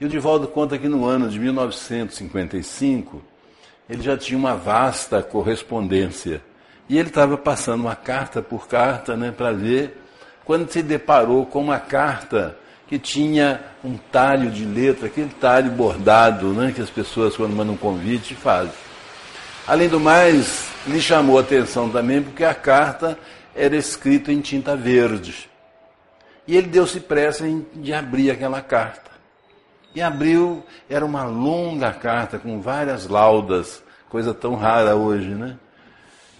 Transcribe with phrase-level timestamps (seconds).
[0.00, 3.20] E o Divaldo conta que no ano de 1955
[3.88, 6.42] ele já tinha uma vasta correspondência.
[6.88, 9.98] E ele estava passando uma carta por carta né, para ver,
[10.44, 12.56] quando se deparou com uma carta
[12.86, 17.74] que tinha um talho de letra, aquele talho bordado né, que as pessoas, quando mandam
[17.74, 18.72] um convite, fazem.
[19.66, 23.18] Além do mais, lhe chamou a atenção também porque a carta
[23.54, 25.50] era escrita em tinta verde.
[26.46, 27.44] E ele deu-se pressa
[27.74, 29.10] de abrir aquela carta.
[29.98, 35.58] E abriu, era uma longa carta com várias laudas, coisa tão rara hoje, né?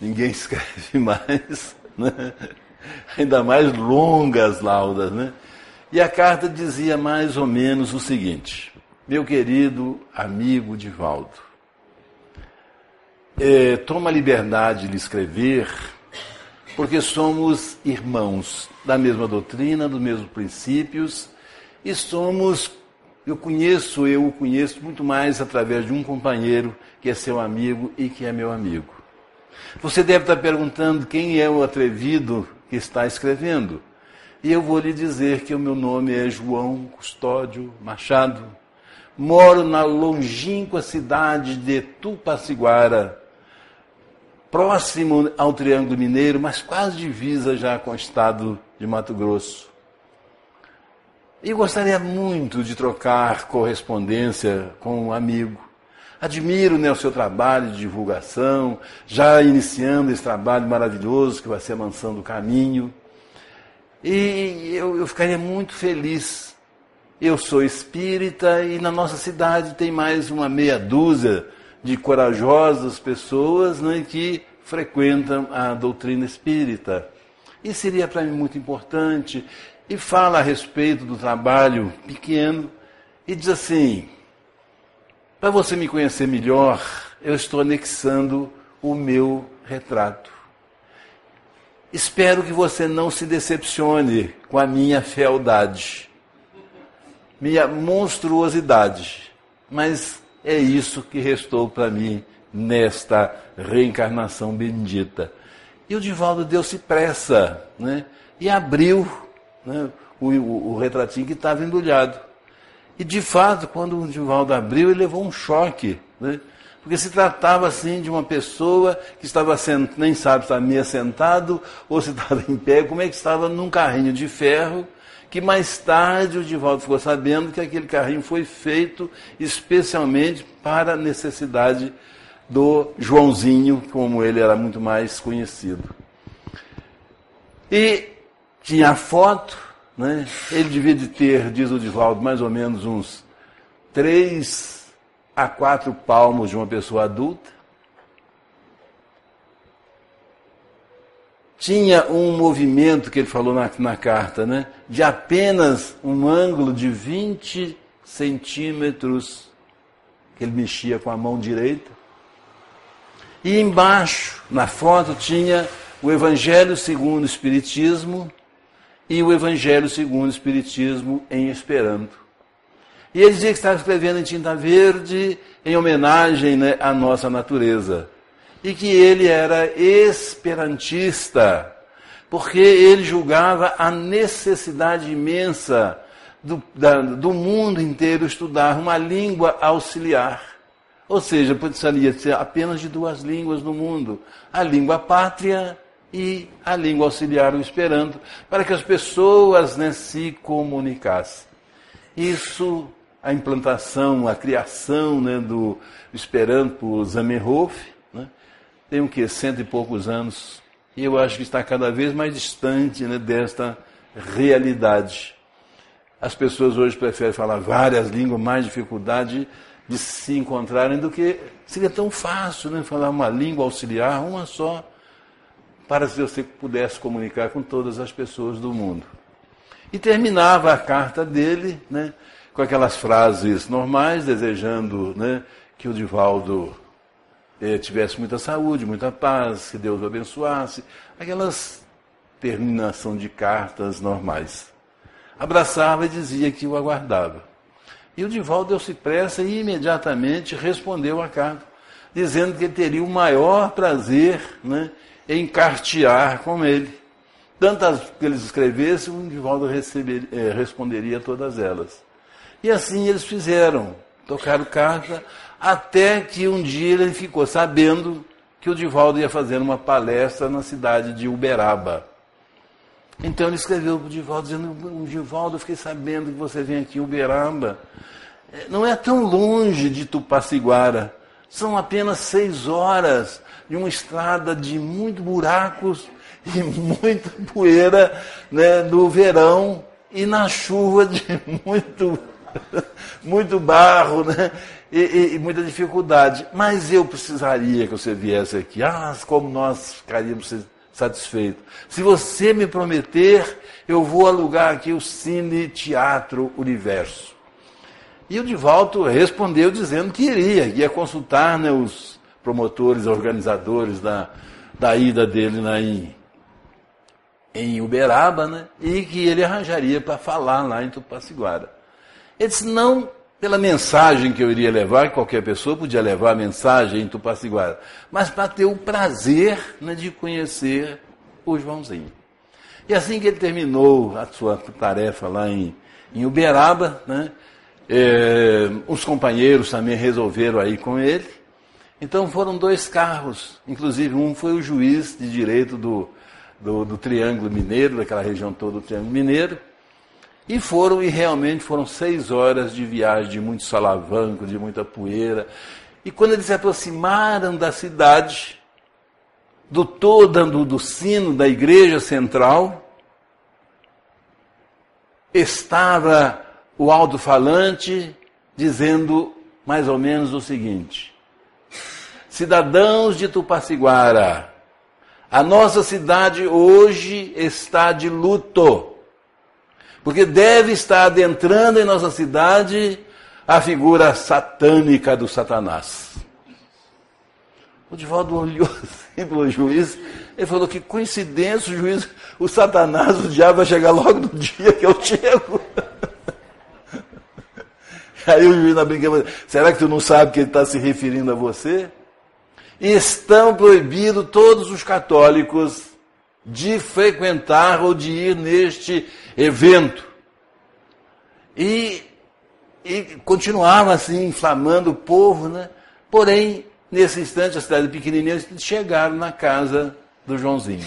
[0.00, 2.32] Ninguém escreve mais, né?
[3.16, 5.32] Ainda mais longas laudas, né?
[5.90, 8.72] E a carta dizia mais ou menos o seguinte:
[9.08, 11.28] Meu querido amigo Divaldo,
[13.40, 15.68] é, toma a liberdade de lhe escrever,
[16.76, 21.28] porque somos irmãos da mesma doutrina, dos mesmos princípios,
[21.84, 22.78] e somos
[23.30, 27.92] eu conheço, eu o conheço muito mais através de um companheiro que é seu amigo
[27.96, 28.94] e que é meu amigo.
[29.82, 33.82] Você deve estar perguntando quem é o atrevido que está escrevendo.
[34.42, 38.44] E eu vou lhe dizer que o meu nome é João Custódio Machado.
[39.16, 43.20] Moro na longínqua cidade de Tupaciguara,
[44.50, 49.67] próximo ao Triângulo Mineiro, mas quase divisa já com o estado de Mato Grosso.
[51.40, 55.56] E gostaria muito de trocar correspondência com um amigo.
[56.20, 61.76] Admiro né, o seu trabalho de divulgação, já iniciando esse trabalho maravilhoso que vai ser
[61.76, 62.92] Mansando o Caminho.
[64.02, 66.56] E eu, eu ficaria muito feliz.
[67.20, 71.46] Eu sou espírita e na nossa cidade tem mais uma meia dúzia
[71.84, 77.08] de corajosas pessoas né, que frequentam a doutrina espírita.
[77.62, 79.44] E seria para mim muito importante
[79.88, 82.70] e fala a respeito do trabalho pequeno
[83.26, 84.08] e diz assim:
[85.40, 86.82] para você me conhecer melhor,
[87.22, 90.32] eu estou anexando o meu retrato.
[91.92, 96.10] Espero que você não se decepcione com a minha fealdade,
[97.40, 99.32] minha monstruosidade,
[99.70, 105.32] mas é isso que restou para mim nesta reencarnação bendita.
[105.88, 108.04] E o Divaldo deu-se pressa, né?
[108.40, 109.08] E abriu
[109.68, 109.90] né,
[110.20, 112.18] o, o, o retratinho que estava embrulhado.
[112.98, 116.40] E de fato, quando o Divaldo abriu, ele levou um choque, né?
[116.82, 120.84] porque se tratava assim de uma pessoa que estava sendo, nem sabe se estava meio
[120.84, 124.86] sentado ou se estava em pé, como é que estava num carrinho de ferro,
[125.30, 130.96] que mais tarde o Divaldo ficou sabendo que aquele carrinho foi feito especialmente para a
[130.96, 131.92] necessidade
[132.48, 135.84] do Joãozinho, como ele era muito mais conhecido.
[137.70, 138.08] E
[138.68, 139.56] tinha a foto,
[139.96, 140.28] né?
[140.52, 143.24] ele devia de ter, diz o Divaldo, mais ou menos uns
[143.94, 144.84] três
[145.34, 147.48] a quatro palmos de uma pessoa adulta.
[151.58, 154.66] Tinha um movimento que ele falou na, na carta, né?
[154.86, 157.74] de apenas um ângulo de 20
[158.04, 159.48] centímetros,
[160.36, 161.90] que ele mexia com a mão direita.
[163.42, 165.66] E embaixo, na foto, tinha
[166.02, 168.30] o Evangelho segundo o Espiritismo,
[169.08, 172.18] e o Evangelho segundo o Espiritismo em Esperanto.
[173.14, 178.08] E ele dizia que estava escrevendo em tinta verde em homenagem né, à nossa natureza.
[178.62, 181.74] E que ele era esperantista,
[182.28, 185.98] porque ele julgava a necessidade imensa
[186.42, 190.42] do, da, do mundo inteiro estudar uma língua auxiliar.
[191.08, 194.20] Ou seja, precisaria ser apenas de duas línguas no mundo:
[194.52, 195.78] a língua pátria
[196.12, 201.46] e a língua auxiliar, o Esperanto, para que as pessoas né, se comunicassem.
[202.16, 202.88] Isso,
[203.22, 205.78] a implantação, a criação né, do
[206.12, 207.74] Esperanto Zamenhof,
[208.12, 208.28] né,
[208.88, 210.62] tem o que, cento e poucos anos,
[210.96, 213.76] e eu acho que está cada vez mais distante né, desta
[214.16, 215.34] realidade.
[216.20, 219.46] As pessoas hoje preferem falar várias línguas, mais dificuldade
[219.86, 224.87] de se encontrarem do que seria tão fácil né, falar uma língua auxiliar, uma só
[225.88, 229.06] para que você pudesse comunicar com todas as pessoas do mundo.
[229.90, 232.12] E terminava a carta dele né,
[232.52, 235.42] com aquelas frases normais, desejando né,
[235.78, 236.76] que o Divaldo
[237.60, 240.84] eh, tivesse muita saúde, muita paz, que Deus o abençoasse,
[241.18, 241.82] aquelas
[242.38, 244.70] terminação de cartas normais.
[245.38, 247.44] Abraçava e dizia que o aguardava.
[248.16, 251.64] E o Divaldo deu-se pressa e imediatamente respondeu à carta,
[252.12, 254.90] dizendo que teria o maior prazer né,
[255.28, 256.98] encartear com ele.
[257.60, 262.02] Tantas que eles escrevessem, o Divaldo receber, eh, responderia todas elas.
[262.62, 263.96] E assim eles fizeram,
[264.26, 265.22] tocaram carta,
[265.60, 268.24] até que um dia ele ficou sabendo
[268.60, 272.06] que o Divaldo ia fazer uma palestra na cidade de Uberaba.
[273.22, 276.98] Então ele escreveu para o Divaldo, dizendo, Divaldo, eu fiquei sabendo que você vem aqui
[276.98, 277.78] em Uberaba.
[278.52, 281.14] É, não é tão longe de Tupaciguara.
[281.48, 286.08] São apenas seis horas de uma estrada de muitos buracos
[286.46, 291.22] e muita poeira né, no verão e na chuva de
[291.64, 292.18] muito,
[293.22, 294.50] muito barro né,
[294.90, 296.46] e, e, e, muita dificuldade.
[296.52, 298.82] Mas eu precisaria que você viesse aqui.
[298.82, 300.54] Ah, como nós ficaríamos
[300.92, 301.62] satisfeitos.
[301.88, 307.36] Se você me prometer, eu vou alugar aqui o Cine Teatro Universo.
[308.28, 312.17] E o Divaldo respondeu dizendo que iria, ia consultar né, os
[312.48, 314.30] promotores, organizadores da,
[314.78, 316.16] da ida dele lá em,
[317.54, 321.70] em Uberaba, né, e que ele arranjaria para falar lá em Tupaciguara.
[322.40, 323.06] Ele disse, não
[323.38, 327.78] pela mensagem que eu iria levar, que qualquer pessoa podia levar a mensagem em Tupaciguara,
[328.10, 330.98] mas para ter o prazer né, de conhecer
[331.44, 332.10] o Joãozinho.
[332.88, 335.76] E assim que ele terminou a sua tarefa lá em,
[336.14, 337.30] em Uberaba, né,
[337.90, 341.37] é, os companheiros também resolveram aí com ele.
[342.00, 346.08] Então foram dois carros, inclusive um foi o juiz de direito do,
[346.60, 349.58] do, do Triângulo Mineiro, daquela região toda do Triângulo Mineiro,
[350.48, 355.46] e foram, e realmente foram seis horas de viagem, de muito salavanco, de muita poeira.
[356.04, 358.58] E quando eles se aproximaram da cidade,
[359.70, 362.88] do todo do, do sino da igreja central,
[365.34, 366.42] estava
[366.78, 368.16] o alto-falante
[368.56, 369.34] dizendo
[369.66, 371.14] mais ou menos o seguinte:
[372.38, 374.54] Cidadãos de Tupaciguara,
[375.28, 378.94] a nossa cidade hoje está de luto,
[380.04, 382.96] porque deve estar adentrando em nossa cidade
[383.44, 386.14] a figura satânica do Satanás.
[387.90, 389.98] O Divaldo olhou assim para o juiz
[390.38, 392.08] e falou que coincidência, o juiz,
[392.38, 395.60] o Satanás, o diabo vai chegar logo no dia que eu chego.
[398.24, 401.32] Aí o juiz na brincadeira, será que tu não sabe que ele está se referindo
[401.32, 401.90] a você?
[402.80, 405.88] Estão proibidos todos os católicos
[406.44, 410.06] de frequentar ou de ir neste evento.
[411.56, 412.02] E,
[412.84, 415.68] e continuava assim, inflamando o povo, né?
[416.10, 420.86] Porém, nesse instante, a cidade pequenininha, chegaram na casa do Joãozinho.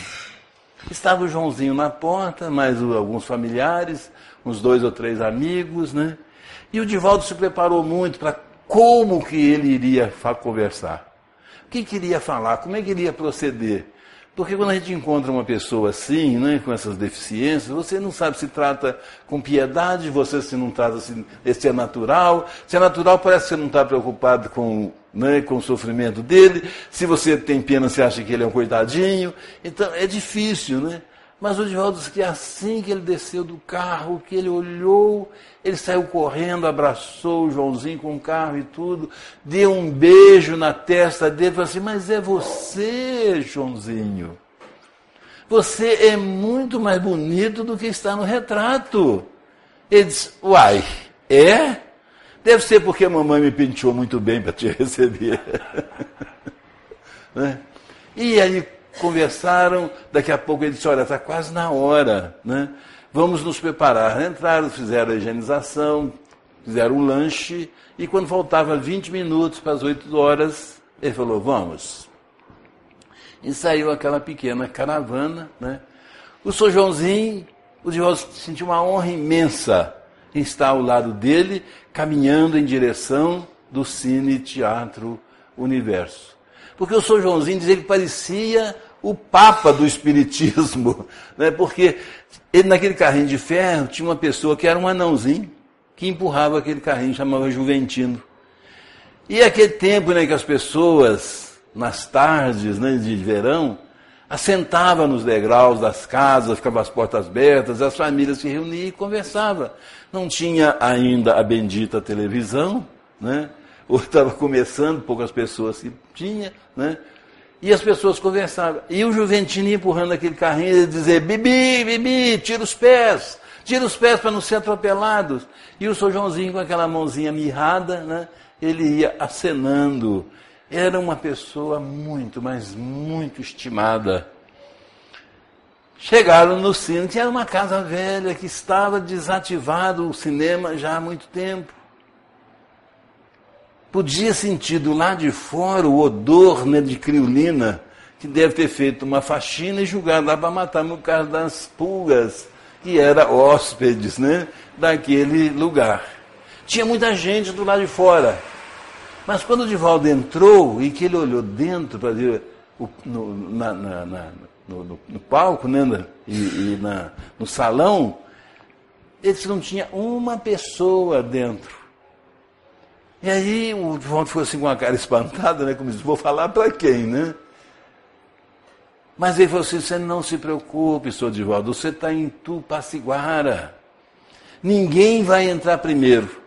[0.89, 4.11] Estava o Joãozinho na porta, mais alguns familiares,
[4.45, 6.17] uns dois ou três amigos, né?
[6.73, 10.11] E o Divaldo se preparou muito para como que ele iria
[10.41, 11.10] conversar.
[11.71, 13.85] Que queria falar, como é que iria proceder.
[14.35, 18.37] Porque quando a gente encontra uma pessoa assim, né, com essas deficiências, você não sabe
[18.37, 22.49] se trata com piedade, você se não trata se, se é natural.
[22.67, 26.69] Se é natural, parece que você não está preocupado com, né, com o sofrimento dele.
[26.89, 29.33] Se você tem pena, você acha que ele é um coitadinho.
[29.63, 31.01] Então é difícil, né?
[31.41, 35.31] Mas o Divaldo disse que assim que ele desceu do carro, que ele olhou,
[35.65, 39.09] ele saiu correndo, abraçou o Joãozinho com o carro e tudo,
[39.43, 44.37] deu um beijo na testa dele falou assim: Mas é você, Joãozinho.
[45.49, 49.25] Você é muito mais bonito do que está no retrato.
[49.89, 50.83] Ele disse: Uai,
[51.27, 51.77] é?
[52.43, 55.41] Deve ser porque a mamãe me penteou muito bem para te receber.
[57.33, 57.59] né?
[58.15, 58.63] E aí
[58.99, 62.69] conversaram, daqui a pouco ele disse, olha, está quase na hora, né?
[63.13, 64.21] Vamos nos preparar.
[64.21, 66.13] Entraram, fizeram a higienização,
[66.63, 72.09] fizeram um lanche, e quando faltava 20 minutos para as 8 horas, ele falou, vamos.
[73.43, 75.81] E saiu aquela pequena caravana, né?
[76.43, 76.71] O Sr.
[76.71, 77.47] Joãozinho,
[77.83, 79.95] o Divaldo sentiu uma honra imensa
[80.33, 85.19] em estar ao lado dele, caminhando em direção do Cine Teatro
[85.57, 86.37] Universo.
[86.81, 87.21] Porque o Sr.
[87.21, 91.05] Joãozinho dizia que parecia o Papa do Espiritismo,
[91.37, 91.51] né?
[91.51, 91.99] porque
[92.51, 95.47] ele naquele carrinho de ferro tinha uma pessoa que era um anãozinho,
[95.95, 98.19] que empurrava aquele carrinho, chamava Juventino.
[99.29, 103.77] E aquele tempo né, que as pessoas, nas tardes né, de verão,
[104.27, 109.69] assentavam nos degraus das casas, ficavam as portas abertas, as famílias se reuniam e conversavam.
[110.11, 112.87] Não tinha ainda a bendita televisão,
[113.19, 113.51] né?
[113.91, 116.97] Ou estava começando, poucas pessoas que tinha, né?
[117.61, 118.81] E as pessoas conversavam.
[118.89, 123.95] E o Juventino empurrando aquele carrinho e dizer, Bibi, Bibi, tira os pés, tira os
[123.95, 125.45] pés para não ser atropelados.
[125.79, 128.27] E o São Joãozinho com aquela mãozinha mirrada, né?
[128.59, 130.25] Ele ia acenando.
[130.71, 134.27] Era uma pessoa muito, mas muito estimada.
[135.99, 141.01] Chegaram no cine, que era uma casa velha que estava desativado o cinema já há
[141.01, 141.80] muito tempo.
[143.91, 147.81] Podia sentir do lado de fora o odor né, de criolina,
[148.19, 152.47] que deve ter feito uma faxina e julgado lá para matar no caso das pulgas,
[152.81, 156.05] que era hóspedes né, daquele lugar.
[156.65, 158.39] Tinha muita gente do lado de fora.
[159.27, 162.41] Mas quando o Divaldo entrou e que ele olhou dentro para ver
[162.79, 164.27] o, no, na, na, na,
[164.69, 166.79] no, no, palco né, e, e
[167.37, 168.19] no salão,
[169.21, 171.80] ele não tinha uma pessoa dentro.
[173.23, 175.73] E aí o Divaldo ficou assim com a cara espantada, né?
[175.75, 177.35] Como disse, vou falar para quem, né?
[179.17, 183.75] Mas ele falou assim, você não se preocupe, senhor Divaldo, você está em Tupaciguara.
[184.63, 186.41] Ninguém vai entrar primeiro.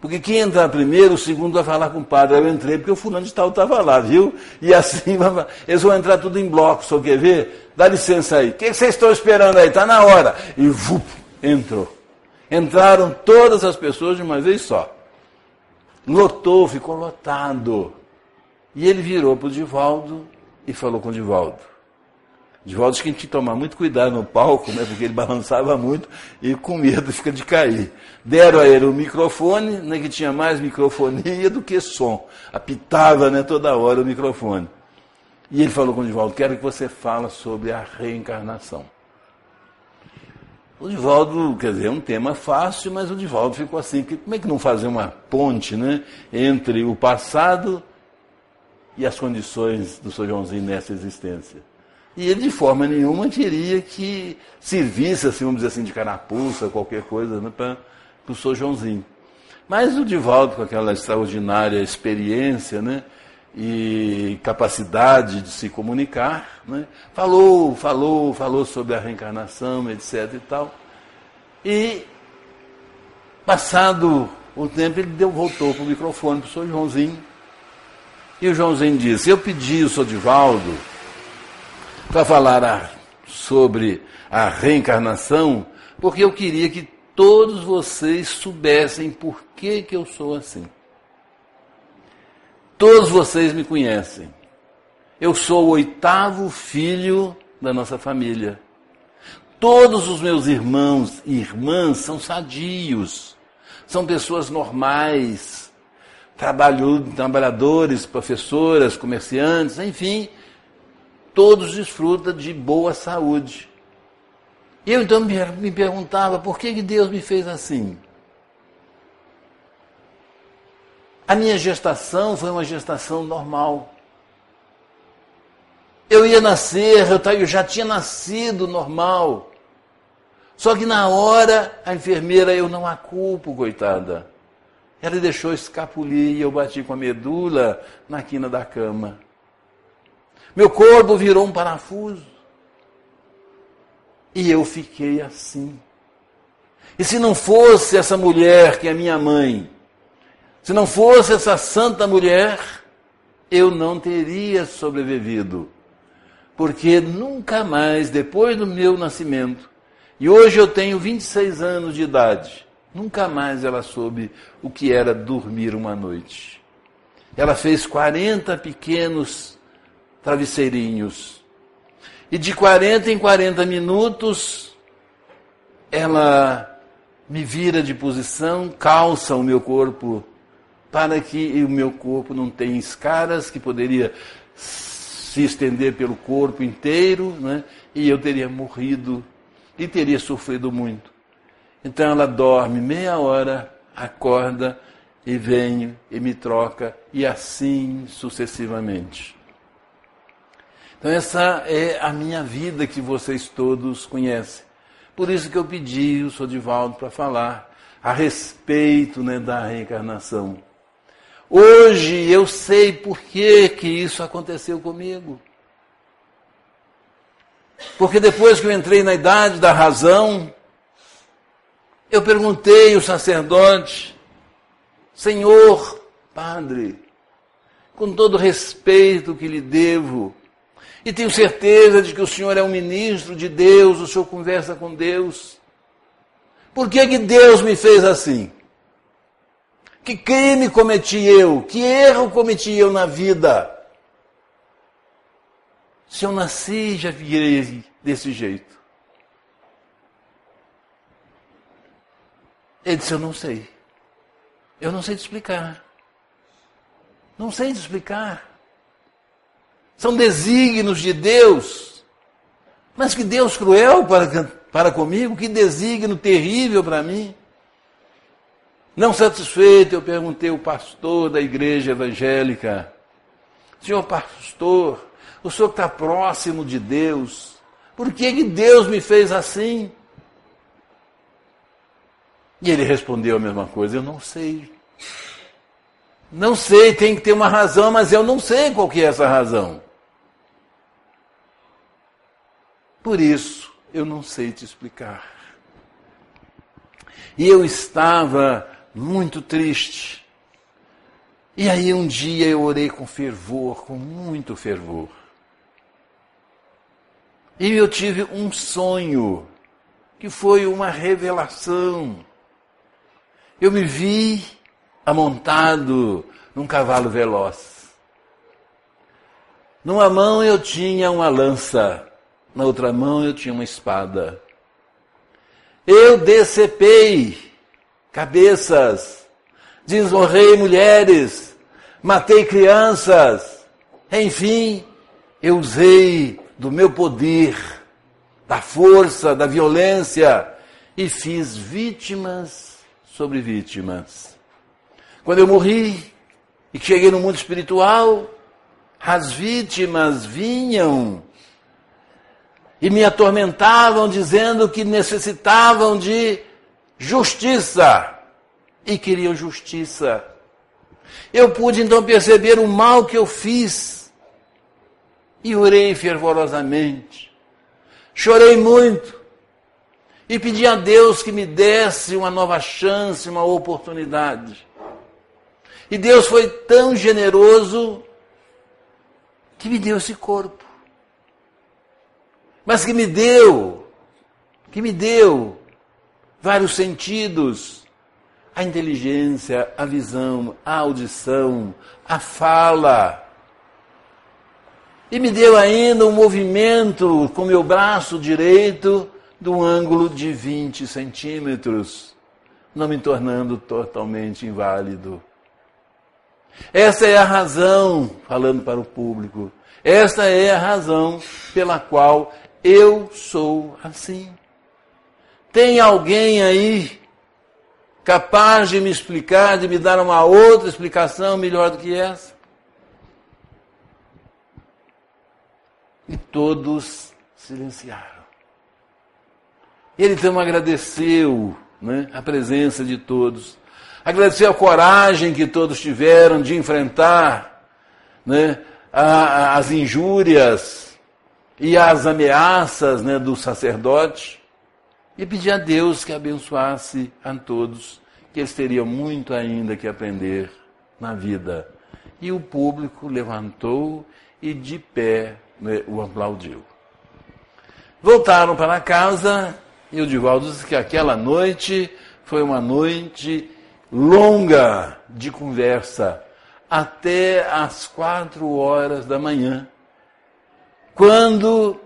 [0.00, 2.38] Porque quem entrar primeiro, o segundo vai falar com o padre.
[2.38, 4.34] Eu entrei porque o fulano de tal estava lá, viu?
[4.62, 5.18] E assim,
[5.68, 7.72] eles vão entrar tudo em bloco, só quer ver?
[7.76, 8.50] Dá licença aí.
[8.50, 9.68] O que vocês estão esperando aí?
[9.68, 10.34] Está na hora.
[10.56, 11.04] E vup,
[11.42, 11.94] entrou.
[12.50, 14.95] Entraram todas as pessoas de uma vez só.
[16.06, 17.92] Lotou, ficou lotado.
[18.74, 20.26] E ele virou para o Divaldo
[20.66, 21.58] e falou com o Divaldo.
[22.66, 26.08] Divaldo tinha que tomar muito cuidado no palco, né, porque ele balançava muito
[26.42, 27.92] e com medo fica de cair.
[28.24, 32.26] Deram a ele o microfone, né, que tinha mais microfonia do que som.
[32.52, 34.68] Apitava né, toda hora o microfone.
[35.48, 38.84] E ele falou com o Divaldo, quero que você fale sobre a reencarnação.
[40.78, 44.38] O Divaldo, quer dizer, é um tema fácil, mas o Divaldo ficou assim, como é
[44.38, 47.82] que não fazer uma ponte né, entre o passado
[48.94, 51.62] e as condições do São Joãozinho nessa existência?
[52.14, 57.02] E ele de forma nenhuma queria que servisse, assim, vamos dizer assim, de carapuça, qualquer
[57.02, 57.78] coisa, né, para
[58.28, 59.04] o São Joãozinho.
[59.66, 63.02] Mas o Divaldo, com aquela extraordinária experiência, né,
[63.56, 66.86] e capacidade de se comunicar, né?
[67.14, 70.34] falou, falou, falou sobre a reencarnação, etc.
[70.34, 70.74] e tal.
[71.64, 72.04] E,
[73.46, 77.18] passado o tempo, ele deu, voltou para o microfone para o senhor Joãozinho.
[78.42, 80.76] E o Joãozinho disse: Eu pedi o senhor Divaldo
[82.08, 82.90] para falar a,
[83.26, 85.66] sobre a reencarnação,
[85.98, 90.66] porque eu queria que todos vocês soubessem por que, que eu sou assim.
[92.78, 94.32] Todos vocês me conhecem.
[95.18, 98.60] Eu sou o oitavo filho da nossa família.
[99.58, 103.34] Todos os meus irmãos e irmãs são sadios,
[103.86, 105.72] são pessoas normais,
[106.36, 110.28] trabalhadores, professoras, comerciantes, enfim,
[111.34, 113.70] todos desfrutam de boa saúde.
[114.86, 117.96] Eu então me perguntava por que Deus me fez assim?
[121.26, 123.92] A minha gestação foi uma gestação normal.
[126.08, 127.06] Eu ia nascer,
[127.38, 129.50] eu já tinha nascido normal.
[130.56, 134.30] Só que na hora, a enfermeira, eu não a culpo, coitada.
[135.02, 139.18] Ela deixou escapulir e eu bati com a medula na quina da cama.
[140.54, 142.24] Meu corpo virou um parafuso.
[144.34, 145.78] E eu fiquei assim.
[146.98, 149.68] E se não fosse essa mulher que é minha mãe,
[150.66, 152.58] se não fosse essa santa mulher,
[153.48, 155.68] eu não teria sobrevivido.
[156.56, 159.70] Porque nunca mais, depois do meu nascimento,
[160.18, 164.28] e hoje eu tenho 26 anos de idade, nunca mais ela soube
[164.60, 166.60] o que era dormir uma noite.
[167.36, 169.56] Ela fez 40 pequenos
[170.20, 171.44] travesseirinhos.
[172.28, 174.76] E de 40 em 40 minutos,
[175.92, 176.80] ela
[177.30, 180.24] me vira de posição, calça o meu corpo
[180.96, 184.14] para que o meu corpo não tenha escaras que poderia
[184.54, 187.64] se estender pelo corpo inteiro, né?
[187.94, 189.22] e eu teria morrido
[189.78, 191.12] e teria sofrido muito.
[191.84, 194.80] Então ela dorme meia hora, acorda
[195.26, 199.36] e vem e me troca, e assim sucessivamente.
[200.98, 204.64] Então essa é a minha vida que vocês todos conhecem.
[205.14, 207.70] Por isso que eu pedi o Sodivaldo para falar
[208.02, 210.64] a respeito né, da reencarnação.
[211.48, 215.40] Hoje eu sei por que, que isso aconteceu comigo.
[217.98, 220.52] Porque depois que eu entrei na idade da razão,
[222.10, 224.18] eu perguntei ao sacerdote,
[225.14, 226.00] Senhor,
[226.34, 226.98] Padre,
[227.94, 230.34] com todo respeito que lhe devo,
[231.04, 234.74] e tenho certeza de que o Senhor é um ministro de Deus, o Senhor conversa
[234.74, 235.56] com Deus.
[236.74, 238.50] Por que, que Deus me fez assim?
[240.06, 241.62] Que crime cometi eu?
[241.62, 243.76] Que erro cometi eu na vida?
[246.08, 248.78] Se eu nasci, já virei desse jeito.
[252.84, 253.68] Ele disse: Eu não sei.
[254.80, 255.84] Eu não sei te explicar.
[257.36, 258.48] Não sei te explicar.
[259.96, 262.04] São desígnios de Deus.
[262.94, 267.34] Mas que Deus cruel para, para comigo, que desígnio terrível para mim.
[268.96, 272.90] Não satisfeito, eu perguntei ao pastor da igreja evangélica:
[273.78, 275.06] Senhor pastor,
[275.42, 277.56] o senhor está próximo de Deus,
[277.94, 279.92] por que, que Deus me fez assim?
[282.62, 284.74] E ele respondeu a mesma coisa: Eu não sei.
[286.32, 289.28] Não sei, tem que ter uma razão, mas eu não sei qual que é essa
[289.28, 289.82] razão.
[293.02, 295.24] Por isso, eu não sei te explicar.
[297.38, 300.24] E eu estava muito triste.
[301.54, 305.08] E aí um dia eu orei com fervor, com muito fervor.
[307.60, 309.46] E eu tive um sonho,
[310.18, 312.24] que foi uma revelação.
[313.60, 314.42] Eu me vi
[315.04, 316.24] amontado
[316.54, 317.90] num cavalo veloz.
[319.84, 322.06] Numa mão eu tinha uma lança,
[322.54, 324.42] na outra mão eu tinha uma espada.
[325.86, 327.45] Eu decepei
[328.16, 329.26] cabeças,
[329.86, 331.54] desonrei mulheres,
[332.02, 333.66] matei crianças,
[334.10, 334.82] enfim,
[335.42, 337.54] eu usei do meu poder,
[338.48, 340.48] da força, da violência
[340.96, 344.34] e fiz vítimas sobre vítimas.
[345.22, 346.10] Quando eu morri
[346.72, 348.30] e cheguei no mundo espiritual,
[348.98, 351.22] as vítimas vinham
[352.80, 356.45] e me atormentavam dizendo que necessitavam de
[356.98, 358.18] justiça
[358.84, 360.24] e queriam justiça.
[361.32, 364.12] Eu pude então perceber o mal que eu fiz
[365.42, 367.32] e orei fervorosamente.
[368.14, 369.20] Chorei muito
[370.28, 374.66] e pedi a Deus que me desse uma nova chance, uma oportunidade.
[375.90, 378.02] E Deus foi tão generoso
[379.58, 380.64] que me deu esse corpo.
[382.64, 383.86] Mas que me deu,
[384.72, 385.56] que me deu
[386.46, 387.84] vários sentidos.
[388.54, 391.74] A inteligência, a visão, a audição,
[392.08, 393.22] a fala.
[395.10, 402.16] E me deu ainda um movimento com meu braço direito do ângulo de 20 centímetros,
[402.74, 405.22] não me tornando totalmente inválido.
[406.72, 409.52] Essa é a razão, falando para o público,
[409.84, 411.20] esta é a razão
[411.52, 412.32] pela qual
[412.64, 414.30] eu sou assim.
[415.56, 417.00] Tem alguém aí
[418.04, 422.34] capaz de me explicar, de me dar uma outra explicação melhor do que essa?
[426.06, 428.22] E todos silenciaram.
[429.98, 433.56] Ele então agradeceu né, a presença de todos
[434.04, 437.66] agradecer a coragem que todos tiveram de enfrentar
[438.26, 438.60] né,
[438.92, 440.98] a, as injúrias
[441.58, 444.44] e as ameaças né, do sacerdote
[445.18, 448.00] e pedir a Deus que abençoasse a todos,
[448.32, 450.50] que eles teriam muito ainda que aprender
[451.00, 451.68] na vida.
[452.20, 454.04] E o público levantou
[454.40, 456.62] e de pé né, o aplaudiu.
[458.02, 459.58] Voltaram para casa
[459.90, 461.90] e o Divaldo disse que aquela noite
[462.24, 463.50] foi uma noite
[463.90, 466.22] longa de conversa
[466.68, 469.66] até às quatro horas da manhã,
[470.94, 471.80] quando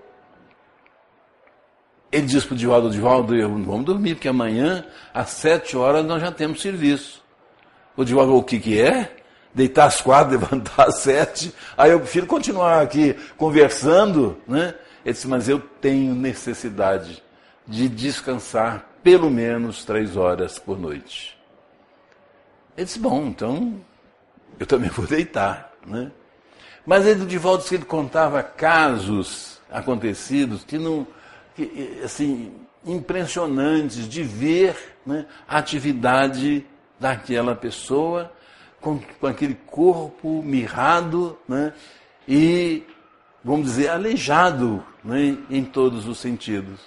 [2.13, 6.33] ele diz para o Divaldo, Divaldo, vamos dormir, porque amanhã, às sete horas, nós já
[6.33, 7.23] temos serviço.
[7.97, 9.17] O Divaldo, o que, que é?
[9.55, 11.55] Deitar às quatro, levantar às sete.
[11.77, 14.75] Aí eu prefiro continuar aqui conversando, né?
[15.05, 17.23] Ele disse, mas eu tenho necessidade
[17.67, 21.39] de descansar pelo menos três horas por noite.
[22.77, 23.81] Ele disse, bom, então
[24.59, 25.73] eu também vou deitar.
[25.87, 26.11] Né?
[26.85, 31.07] Mas ele, de volta, ele contava casos acontecidos que não,
[32.05, 32.53] assim,
[32.85, 36.65] impressionantes de ver né, a atividade
[36.99, 38.33] daquela pessoa
[38.81, 41.73] com, com aquele corpo mirrado né,
[42.27, 42.83] e,
[43.45, 46.81] vamos dizer, aleijado né, em todos os sentidos.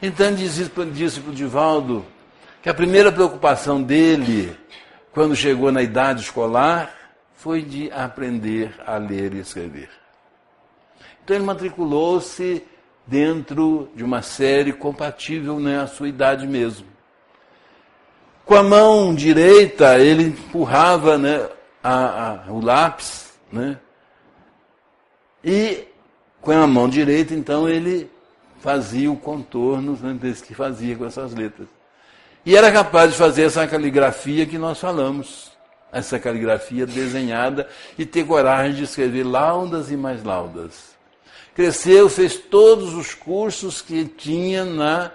[0.00, 2.04] Então disse, disse para o Divaldo
[2.60, 4.56] que a primeira preocupação dele
[5.12, 6.90] quando chegou na idade escolar,
[7.34, 9.90] foi de aprender a ler e escrever.
[11.22, 12.64] Então ele matriculou-se
[13.06, 16.86] dentro de uma série compatível né, à sua idade mesmo.
[18.44, 21.48] Com a mão direita, ele empurrava né,
[21.82, 23.78] a, a, o lápis, né,
[25.44, 25.84] e
[26.40, 28.10] com a mão direita, então, ele
[28.60, 31.68] fazia o contorno né, desse que fazia com essas letras.
[32.44, 35.52] E era capaz de fazer essa caligrafia que nós falamos.
[35.92, 40.91] Essa caligrafia desenhada e ter coragem de escrever laudas e mais laudas.
[41.54, 45.10] Cresceu, fez todos os cursos que tinha na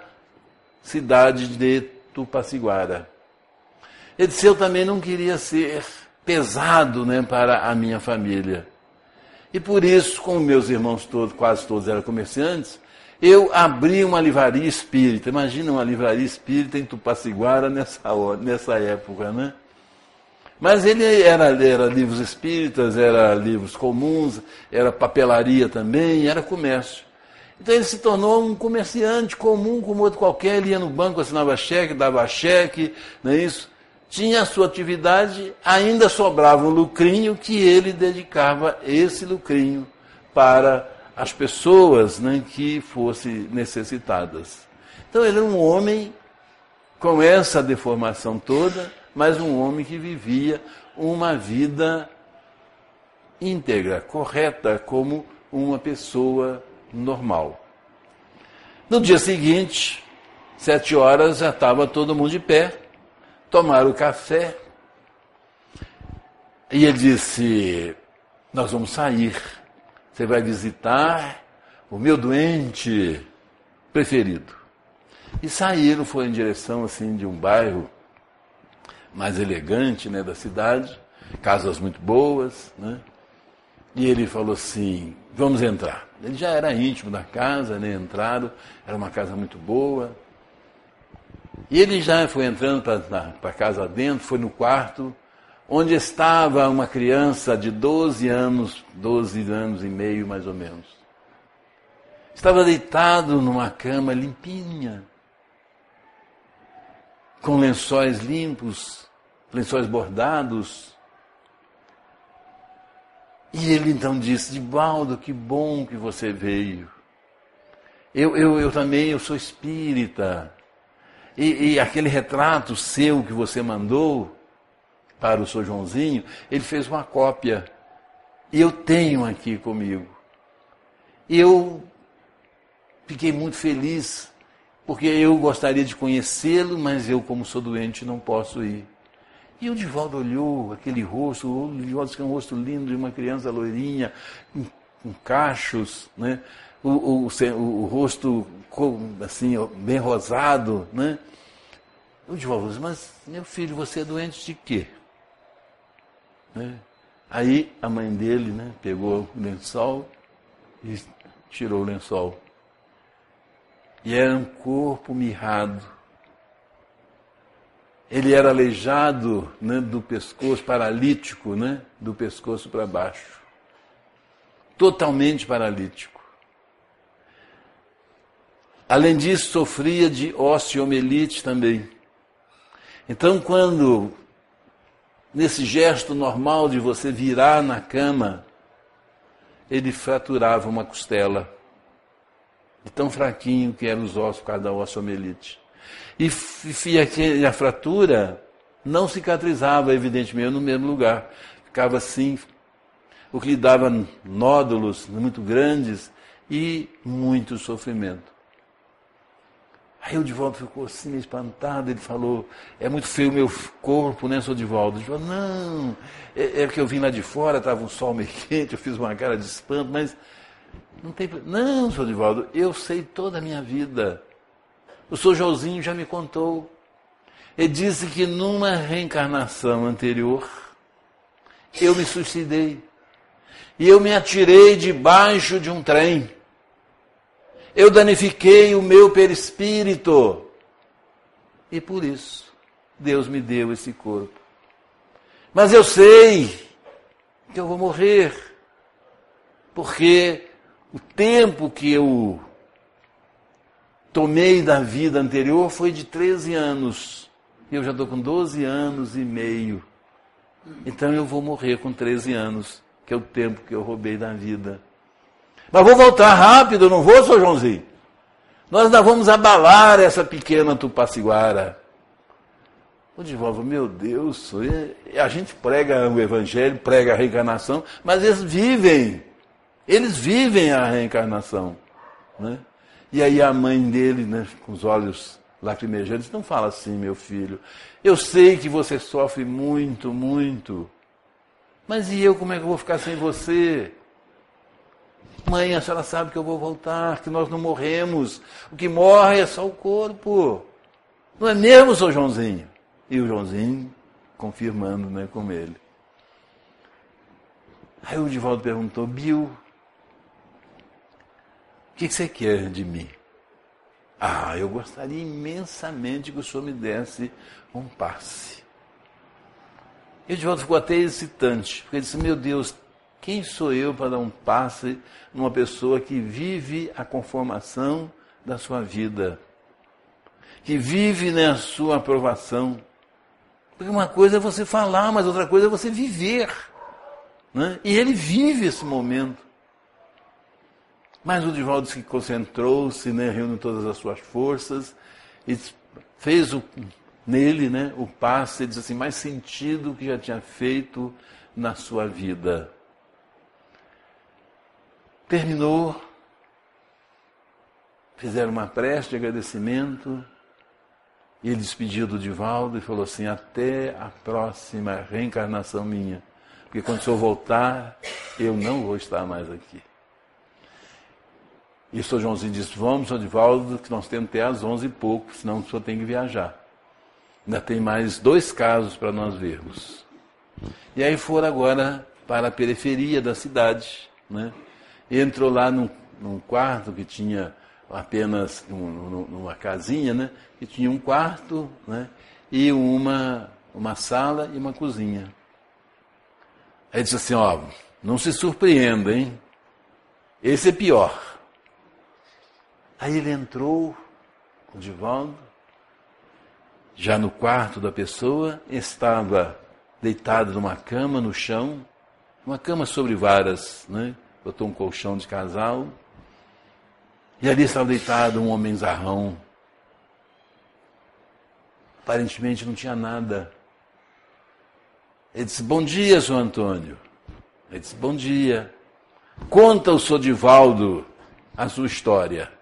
[0.82, 1.82] cidade de
[2.14, 3.08] Tupaciguara.
[4.18, 5.84] Ele disse, eu também não queria ser
[6.24, 8.66] pesado né, para a minha família.
[9.52, 12.78] E por isso, como meus irmãos todos, quase todos eram comerciantes,
[13.20, 15.28] eu abri uma livraria espírita.
[15.28, 18.00] Imagina uma livraria espírita em Tupaciguara nessa,
[18.40, 19.52] nessa época, né?
[20.60, 24.40] Mas ele era, era livros espíritas, era livros comuns,
[24.72, 27.04] era papelaria também, era comércio.
[27.60, 31.56] Então ele se tornou um comerciante comum como outro qualquer, ele ia no banco, assinava
[31.56, 33.70] cheque, dava cheque, não é isso?
[34.08, 39.86] Tinha a sua atividade, ainda sobrava um lucrinho que ele dedicava esse lucrinho
[40.32, 44.60] para as pessoas né, que fossem necessitadas.
[45.10, 46.12] Então ele era um homem
[46.98, 50.62] com essa deformação toda, mas um homem que vivia
[50.96, 52.08] uma vida
[53.40, 57.60] íntegra, correta, como uma pessoa normal.
[58.88, 60.04] No dia seguinte,
[60.56, 62.78] sete horas, já estava todo mundo de pé,
[63.50, 64.56] tomaram café,
[66.70, 67.96] e ele disse:
[68.52, 69.34] Nós vamos sair.
[70.12, 71.42] Você vai visitar
[71.90, 73.26] o meu doente
[73.92, 74.54] preferido.
[75.42, 77.90] E saíram, foram em direção assim de um bairro
[79.14, 80.98] mais elegante né, da cidade,
[81.42, 83.00] casas muito boas, né?
[83.94, 86.06] E ele falou assim: vamos entrar.
[86.22, 87.94] Ele já era íntimo da casa, né?
[87.94, 88.50] Entraram,
[88.86, 90.12] era uma casa muito boa.
[91.70, 95.14] E ele já foi entrando para a casa dentro, foi no quarto,
[95.68, 100.86] onde estava uma criança de 12 anos, 12 anos e meio mais ou menos.
[102.34, 105.02] Estava deitado numa cama limpinha,
[107.42, 109.06] com lençóis limpos,
[109.52, 110.94] lençóis bordados.
[113.52, 116.90] E ele então disse: Dibaldo, que bom que você veio.
[118.14, 120.52] Eu, eu, eu também, eu sou espírita.
[121.36, 124.38] E, e aquele retrato seu que você mandou,
[125.20, 125.64] para o Sr.
[125.64, 127.64] Joãozinho, ele fez uma cópia.
[128.52, 130.06] E eu tenho aqui comigo.
[131.28, 131.82] E eu
[133.06, 134.32] fiquei muito feliz,
[134.88, 138.86] porque eu gostaria de conhecê-lo, mas eu, como sou doente, não posso ir.
[139.60, 143.10] E o Divaldo olhou aquele rosto, o Divaldo que é um rosto lindo de uma
[143.10, 144.10] criança loirinha,
[145.02, 146.40] com, cachos, né?
[146.82, 148.46] O, o, o, o, rosto
[149.20, 151.18] assim, bem rosado, né?
[152.26, 154.86] O Divaldo disse, mas meu filho, você é doente de quê?
[156.54, 156.78] Né?
[157.28, 160.08] Aí a mãe dele né, pegou o lençol
[160.82, 160.98] e
[161.50, 162.40] tirou o lençol.
[164.04, 165.84] E era um corpo mirrado.
[168.10, 173.38] Ele era aleijado né, do pescoço, paralítico, né, do pescoço para baixo.
[174.78, 176.18] Totalmente paralítico.
[178.88, 181.90] Além disso, sofria de osteomelite também.
[183.06, 184.14] Então, quando
[185.34, 188.46] nesse gesto normal de você virar na cama,
[189.70, 191.57] ele fraturava uma costela.
[192.88, 195.60] De tão fraquinho que eram os ossos por causa da osteomelite.
[196.18, 196.30] E,
[196.86, 198.42] e a fratura
[198.82, 201.30] não cicatrizava, evidentemente, no mesmo lugar.
[201.66, 202.38] Ficava assim,
[203.30, 203.92] o que lhe dava
[204.24, 206.10] nódulos muito grandes
[206.50, 208.32] e muito sofrimento.
[210.00, 212.48] Aí o Divaldo ficou assim, espantado, ele falou,
[212.80, 214.96] é muito feio o meu corpo, né, seu Divaldo?
[214.96, 215.94] Ele falou, não,
[216.34, 218.96] é, é que eu vim lá de fora, estava um sol meio quente, eu fiz
[218.96, 220.16] uma cara de espanto, mas
[221.02, 221.28] não tem...
[221.44, 224.22] Não, seu Divaldo, eu sei toda a minha vida.
[225.10, 226.70] O senhor Joãozinho já me contou.
[227.56, 230.48] Ele disse que numa reencarnação anterior,
[231.80, 232.82] eu me suicidei.
[233.78, 236.30] E eu me atirei debaixo de um trem
[237.78, 240.44] eu danifiquei o meu perispírito.
[241.70, 242.52] E por isso,
[242.98, 244.34] Deus me deu esse corpo.
[245.54, 246.68] Mas eu sei
[247.54, 248.34] que eu vou morrer,
[249.72, 250.47] porque
[250.92, 252.40] o tempo que eu
[254.12, 257.30] tomei da vida anterior foi de 13 anos.
[257.70, 259.82] Eu já estou com 12 anos e meio.
[260.84, 264.32] Então eu vou morrer com 13 anos, que é o tempo que eu roubei da
[264.32, 264.80] vida.
[265.70, 267.82] Mas vou voltar rápido, não vou, seu Joãozinho?
[268.70, 271.78] Nós ainda vamos abalar essa pequena Tupaciguara.
[273.16, 274.52] O Divaldo, meu Deus,
[275.20, 279.22] a gente prega o Evangelho, prega a reencarnação, mas eles vivem,
[279.88, 281.76] eles vivem a reencarnação.
[282.38, 282.58] Né?
[283.10, 287.14] E aí a mãe dele, né, com os olhos lacrimejando, disse, não fala assim, meu
[287.14, 287.58] filho.
[288.04, 290.88] Eu sei que você sofre muito, muito.
[291.86, 293.90] Mas e eu, como é que eu vou ficar sem você?
[295.48, 298.42] Mãe, a senhora sabe que eu vou voltar, que nós não morremos.
[298.70, 300.62] O que morre é só o corpo.
[301.40, 302.68] Não é mesmo, seu Joãozinho?
[303.08, 303.92] E o Joãozinho
[304.36, 305.76] confirmando né, com ele.
[308.02, 309.50] Aí o Divaldo perguntou, Bill,
[312.06, 313.08] que você quer de mim?
[314.20, 317.30] Ah, eu gostaria imensamente que o senhor me desse
[317.74, 318.62] um passe.
[320.28, 322.74] E o Divaldo ficou até hesitante, porque ele disse, meu Deus,
[323.20, 324.98] quem sou eu para dar um passe
[325.32, 328.10] numa pessoa que vive a conformação
[328.44, 329.40] da sua vida?
[330.64, 332.80] Que vive na sua aprovação?
[333.76, 336.52] Porque uma coisa é você falar, mas outra coisa é você viver.
[337.54, 337.78] Né?
[337.82, 339.47] E ele vive esse momento.
[341.28, 344.96] Mas o Divaldo se concentrou-se, né, reuniu todas as suas forças
[345.46, 345.58] e
[346.16, 346.62] fez o,
[347.26, 351.14] nele né, o passe, disse assim, mais sentido que já tinha feito
[351.54, 352.72] na sua vida.
[355.28, 356.02] Terminou,
[358.16, 360.24] fizeram uma prece de agradecimento,
[361.42, 366.22] e ele despediu do Divaldo e falou assim: Até a próxima reencarnação minha,
[366.64, 367.98] porque quando o senhor voltar,
[368.40, 369.82] eu não vou estar mais aqui.
[371.92, 374.90] E o senhor Joãozinho disse: Vamos, senhor Divaldo, que nós temos até às onze e
[374.90, 376.58] pouco, senão o senhor tem que viajar.
[377.46, 380.04] Ainda tem mais dois casos para nós vermos.
[380.94, 384.08] E aí foram agora para a periferia da cidade.
[384.28, 384.52] Né?
[385.10, 385.88] Entrou lá num,
[386.20, 387.54] num quarto que tinha
[387.90, 390.30] apenas num, numa casinha, né?
[390.58, 392.10] que tinha um quarto né?
[392.52, 395.32] e uma, uma sala e uma cozinha.
[396.92, 397.60] Aí disse assim, ó,
[398.02, 399.38] não se surpreenda, hein?
[400.42, 401.37] Esse é pior.
[403.00, 403.96] Aí ele entrou,
[404.74, 405.38] o Divaldo,
[406.96, 409.58] já no quarto da pessoa, estava
[410.02, 411.86] deitado numa cama no chão,
[412.44, 414.16] uma cama sobre varas, né?
[414.44, 415.86] botou um colchão de casal,
[417.40, 419.38] e ali estava deitado um homem zarrão.
[422.02, 423.52] Aparentemente não tinha nada.
[425.32, 426.98] Ele disse: Bom dia, senhor Antônio.
[427.70, 428.74] Ele disse: Bom dia.
[429.48, 431.06] Conta o senhor Divaldo
[431.56, 432.57] a sua história.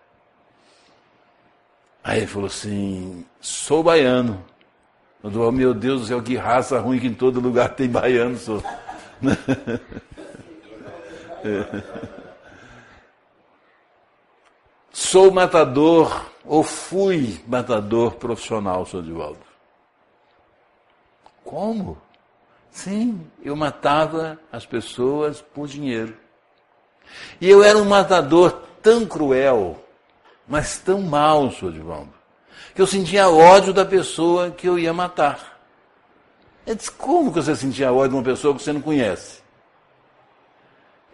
[2.07, 4.45] Aí ele falou assim: sou baiano.
[5.25, 8.39] Eu falei, meu Deus do céu, que raça ruim que em todo lugar tem baiano,
[8.39, 8.63] sou.
[14.93, 19.39] Sou matador, ou fui matador profissional, sou Divaldo.
[21.45, 22.01] Como?
[22.71, 26.17] Sim, eu matava as pessoas por dinheiro.
[27.41, 29.86] E eu era um matador tão cruel
[30.47, 32.13] mas tão mal, senhor Divaldo,
[32.75, 35.59] que eu sentia ódio da pessoa que eu ia matar.
[36.67, 39.41] Ele disse, como que você sentia ódio de uma pessoa que você não conhece?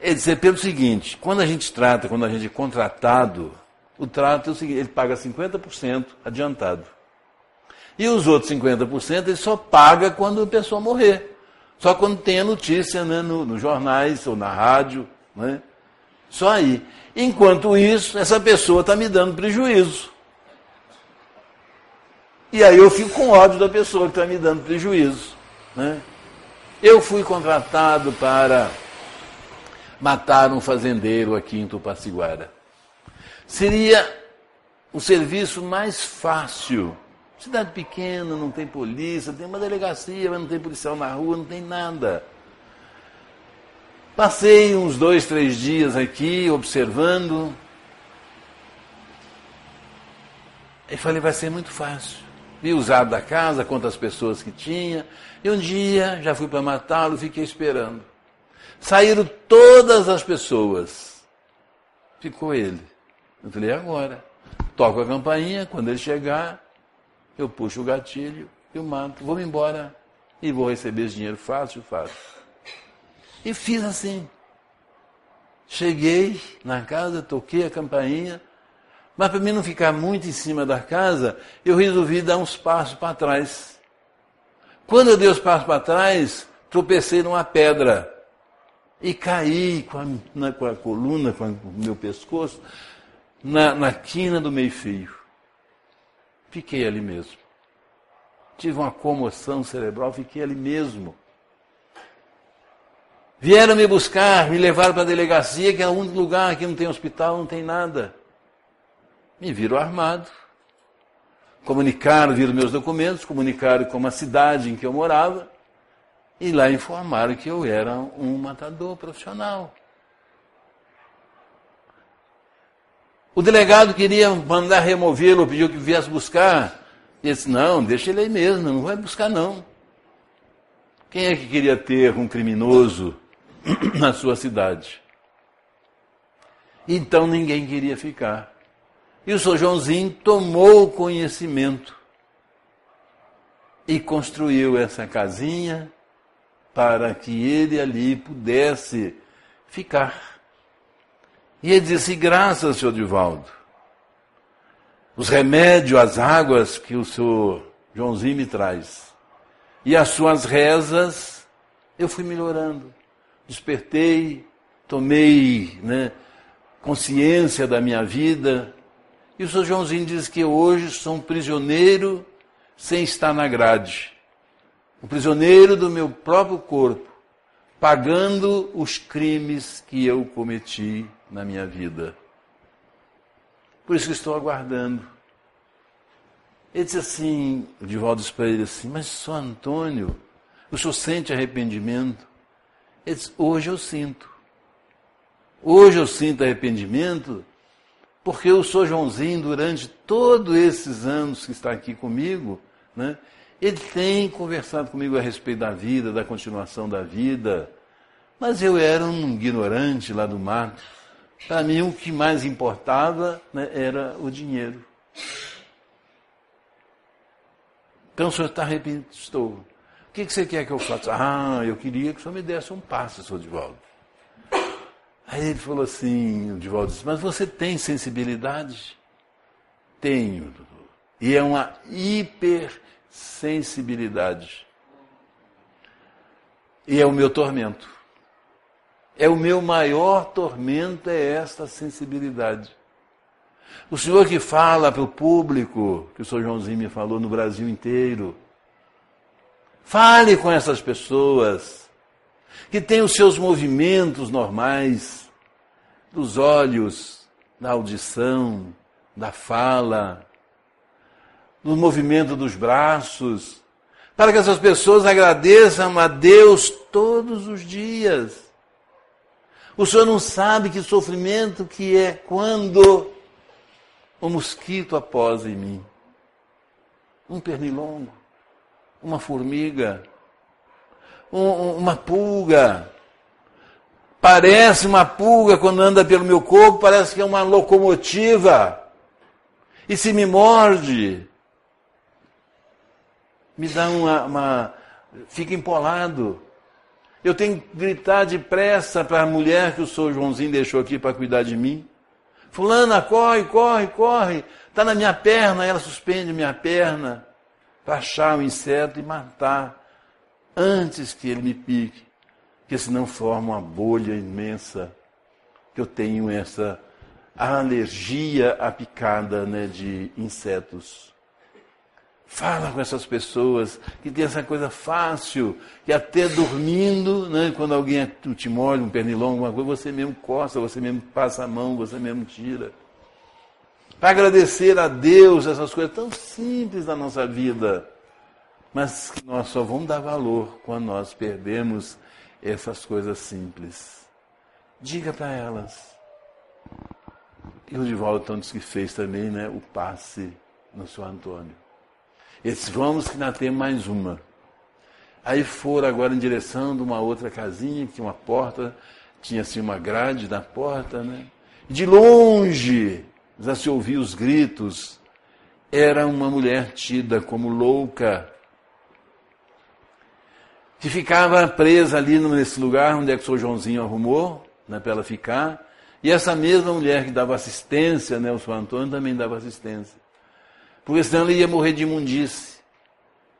[0.00, 3.52] Ele disse, é pelo seguinte, quando a gente trata, quando a gente é contratado,
[3.98, 6.84] o trato é o seguinte, ele paga 50% adiantado.
[7.98, 11.36] E os outros 50% ele só paga quando a pessoa morrer.
[11.78, 15.06] Só quando tem a notícia né, nos no jornais ou na rádio.
[15.36, 15.60] Né?
[16.32, 16.82] Só aí.
[17.14, 20.10] Enquanto isso, essa pessoa está me dando prejuízo.
[22.50, 25.36] E aí eu fico com ódio da pessoa que está me dando prejuízo.
[25.76, 26.00] Né?
[26.82, 28.70] Eu fui contratado para
[30.00, 32.50] matar um fazendeiro aqui em Tupaciguara.
[33.46, 34.10] Seria
[34.90, 36.96] o serviço mais fácil.
[37.38, 41.44] Cidade pequena, não tem polícia, tem uma delegacia, mas não tem policial na rua, não
[41.44, 42.24] tem nada.
[44.14, 47.54] Passei uns dois, três dias aqui observando.
[50.90, 52.18] E falei, vai ser muito fácil.
[52.60, 55.06] Vi usado da casa, quantas pessoas que tinha.
[55.42, 58.04] E um dia já fui para matá-lo, fiquei esperando.
[58.78, 61.22] Saíram todas as pessoas.
[62.20, 62.80] Ficou ele.
[63.42, 64.22] Eu falei, agora.
[64.76, 66.62] Toco a campainha, quando ele chegar,
[67.38, 69.24] eu puxo o gatilho e o mato.
[69.24, 69.94] Vou embora
[70.40, 72.41] e vou receber esse dinheiro fácil, fácil.
[73.44, 74.28] E fiz assim.
[75.66, 78.42] Cheguei na casa, toquei a campainha,
[79.16, 82.94] mas para mim não ficar muito em cima da casa, eu resolvi dar uns passos
[82.94, 83.80] para trás.
[84.86, 88.12] Quando eu dei os passos para trás, tropecei numa pedra
[89.00, 92.60] e caí com a, na, com a coluna, com o meu pescoço,
[93.42, 95.12] na, na quina do meio-fio.
[96.50, 97.38] Fiquei ali mesmo.
[98.58, 101.16] Tive uma comoção cerebral, fiquei ali mesmo.
[103.42, 106.76] Vieram me buscar, me levaram para a delegacia, que é o único lugar que não
[106.76, 108.14] tem hospital, não tem nada.
[109.40, 110.30] Me viram armado.
[111.64, 115.50] Comunicaram, viram meus documentos, comunicaram com a cidade em que eu morava
[116.40, 119.74] e lá informaram que eu era um matador profissional.
[123.34, 126.80] O delegado queria mandar removê-lo, pediu que viesse buscar.
[127.24, 129.64] Ele disse, não, deixa ele aí mesmo, não vai buscar não.
[131.10, 133.16] Quem é que queria ter um criminoso
[133.98, 135.02] na sua cidade?
[136.86, 138.52] Então ninguém queria ficar.
[139.26, 139.56] E o Sr.
[139.56, 141.96] Joãozinho tomou conhecimento
[143.86, 145.90] e construiu essa casinha
[146.74, 149.14] para que ele ali pudesse
[149.68, 150.40] ficar.
[151.62, 153.48] E ele disse: Graças, senhor Divaldo.
[155.16, 157.62] Os remédios, as águas que o senhor
[157.94, 159.12] Joãozinho me traz.
[159.84, 161.46] E as suas rezas,
[161.98, 162.92] eu fui melhorando.
[163.52, 164.46] Despertei,
[164.88, 166.10] tomei né,
[166.80, 168.74] consciência da minha vida.
[169.38, 172.24] E o senhor Joãozinho diz que hoje sou um prisioneiro
[172.78, 174.10] sem estar na grade.
[175.02, 177.06] Um prisioneiro do meu próprio corpo,
[177.78, 182.16] pagando os crimes que eu cometi na minha vida.
[183.84, 185.06] Por isso que estou aguardando.
[186.74, 190.16] Ele disse assim, Divaldo disse para ele assim, mas só Antônio,
[190.70, 192.31] o senhor sente arrependimento?
[193.04, 194.30] Ele disse, hoje eu sinto.
[195.62, 197.44] Hoje eu sinto arrependimento
[198.24, 202.60] porque eu sou Joãozinho durante todos esses anos que está aqui comigo,
[202.94, 203.18] né?
[203.60, 207.70] Ele tem conversado comigo a respeito da vida, da continuação da vida,
[208.38, 210.82] mas eu era um ignorante lá do mato.
[211.46, 214.84] Para mim, o que mais importava né, era o dinheiro.
[218.14, 219.06] Então, o senhor está arrependido?
[219.12, 219.64] Estou.
[220.12, 221.10] O que, que você quer que eu faça?
[221.10, 223.78] Ah, eu queria que o senhor me desse um passo, senhor Divaldo.
[225.26, 228.94] Aí ele falou assim, o Divaldo disse, mas você tem sensibilidade?
[230.02, 230.52] Tenho,
[231.18, 234.66] E é uma hipersensibilidade.
[236.86, 237.88] E é o meu tormento.
[239.16, 242.70] É o meu maior tormento é esta sensibilidade.
[243.90, 247.66] O senhor que fala para o público, que o senhor Joãozinho me falou no Brasil
[247.66, 248.36] inteiro,
[249.84, 251.88] fale com essas pessoas
[252.70, 255.30] que têm os seus movimentos normais,
[256.12, 257.28] dos olhos,
[257.60, 258.74] da audição,
[259.16, 260.26] da fala,
[261.62, 263.62] do movimento dos braços,
[264.16, 268.52] para que essas pessoas agradeçam a Deus todos os dias.
[269.76, 273.10] O senhor não sabe que sofrimento que é quando
[274.20, 275.84] o mosquito após em mim.
[277.28, 278.12] Um pernilongo,
[279.02, 280.02] uma formiga,
[281.32, 282.88] um, uma pulga.
[284.20, 288.80] Parece uma pulga quando anda pelo meu corpo, parece que é uma locomotiva.
[289.88, 291.28] E se me morde,
[293.58, 294.24] me dá uma.
[294.24, 294.74] uma
[295.28, 296.40] fica empolado.
[297.24, 301.14] Eu tenho que gritar depressa para a mulher que o senhor Joãozinho deixou aqui para
[301.14, 301.88] cuidar de mim.
[302.50, 304.44] Fulana, corre, corre, corre.
[304.68, 305.64] Está na minha perna.
[305.64, 307.26] Ela suspende minha perna
[307.84, 309.82] para achar o inseto e matar
[310.56, 312.04] antes que ele me pique.
[312.60, 314.92] Porque senão forma uma bolha imensa.
[315.74, 316.78] Que eu tenho essa
[317.36, 321.12] alergia à picada né, de insetos.
[322.26, 328.10] Fala com essas pessoas que tem essa coisa fácil, que até dormindo, né, quando alguém
[328.34, 331.98] te molha, um pernilongo, alguma coisa, você mesmo coça, você mesmo passa a mão, você
[331.98, 332.72] mesmo tira.
[334.02, 337.88] Para agradecer a Deus essas coisas tão simples da nossa vida,
[338.74, 341.96] mas que nós só vamos dar valor quando nós perdemos
[342.42, 344.04] essas coisas simples.
[344.80, 345.94] Diga para elas.
[347.70, 350.32] E o Divaldo então que fez também né, o passe
[350.74, 351.54] no seu Antônio.
[352.44, 354.20] Eles vamos que ainda tem mais uma.
[355.24, 358.76] Aí foram agora em direção de uma outra casinha, que tinha uma porta,
[359.20, 361.28] tinha assim uma grade na porta, né?
[361.70, 363.06] De longe,
[363.42, 364.98] já se ouvia os gritos.
[365.70, 368.30] Era uma mulher tida como louca,
[370.78, 374.92] que ficava presa ali nesse lugar onde é que o seu Joãozinho arrumou, né, para
[374.92, 375.64] ela ficar.
[376.02, 380.00] E essa mesma mulher que dava assistência, né, o Antônio também dava assistência.
[380.84, 382.60] Porque senão ele ia morrer de imundície.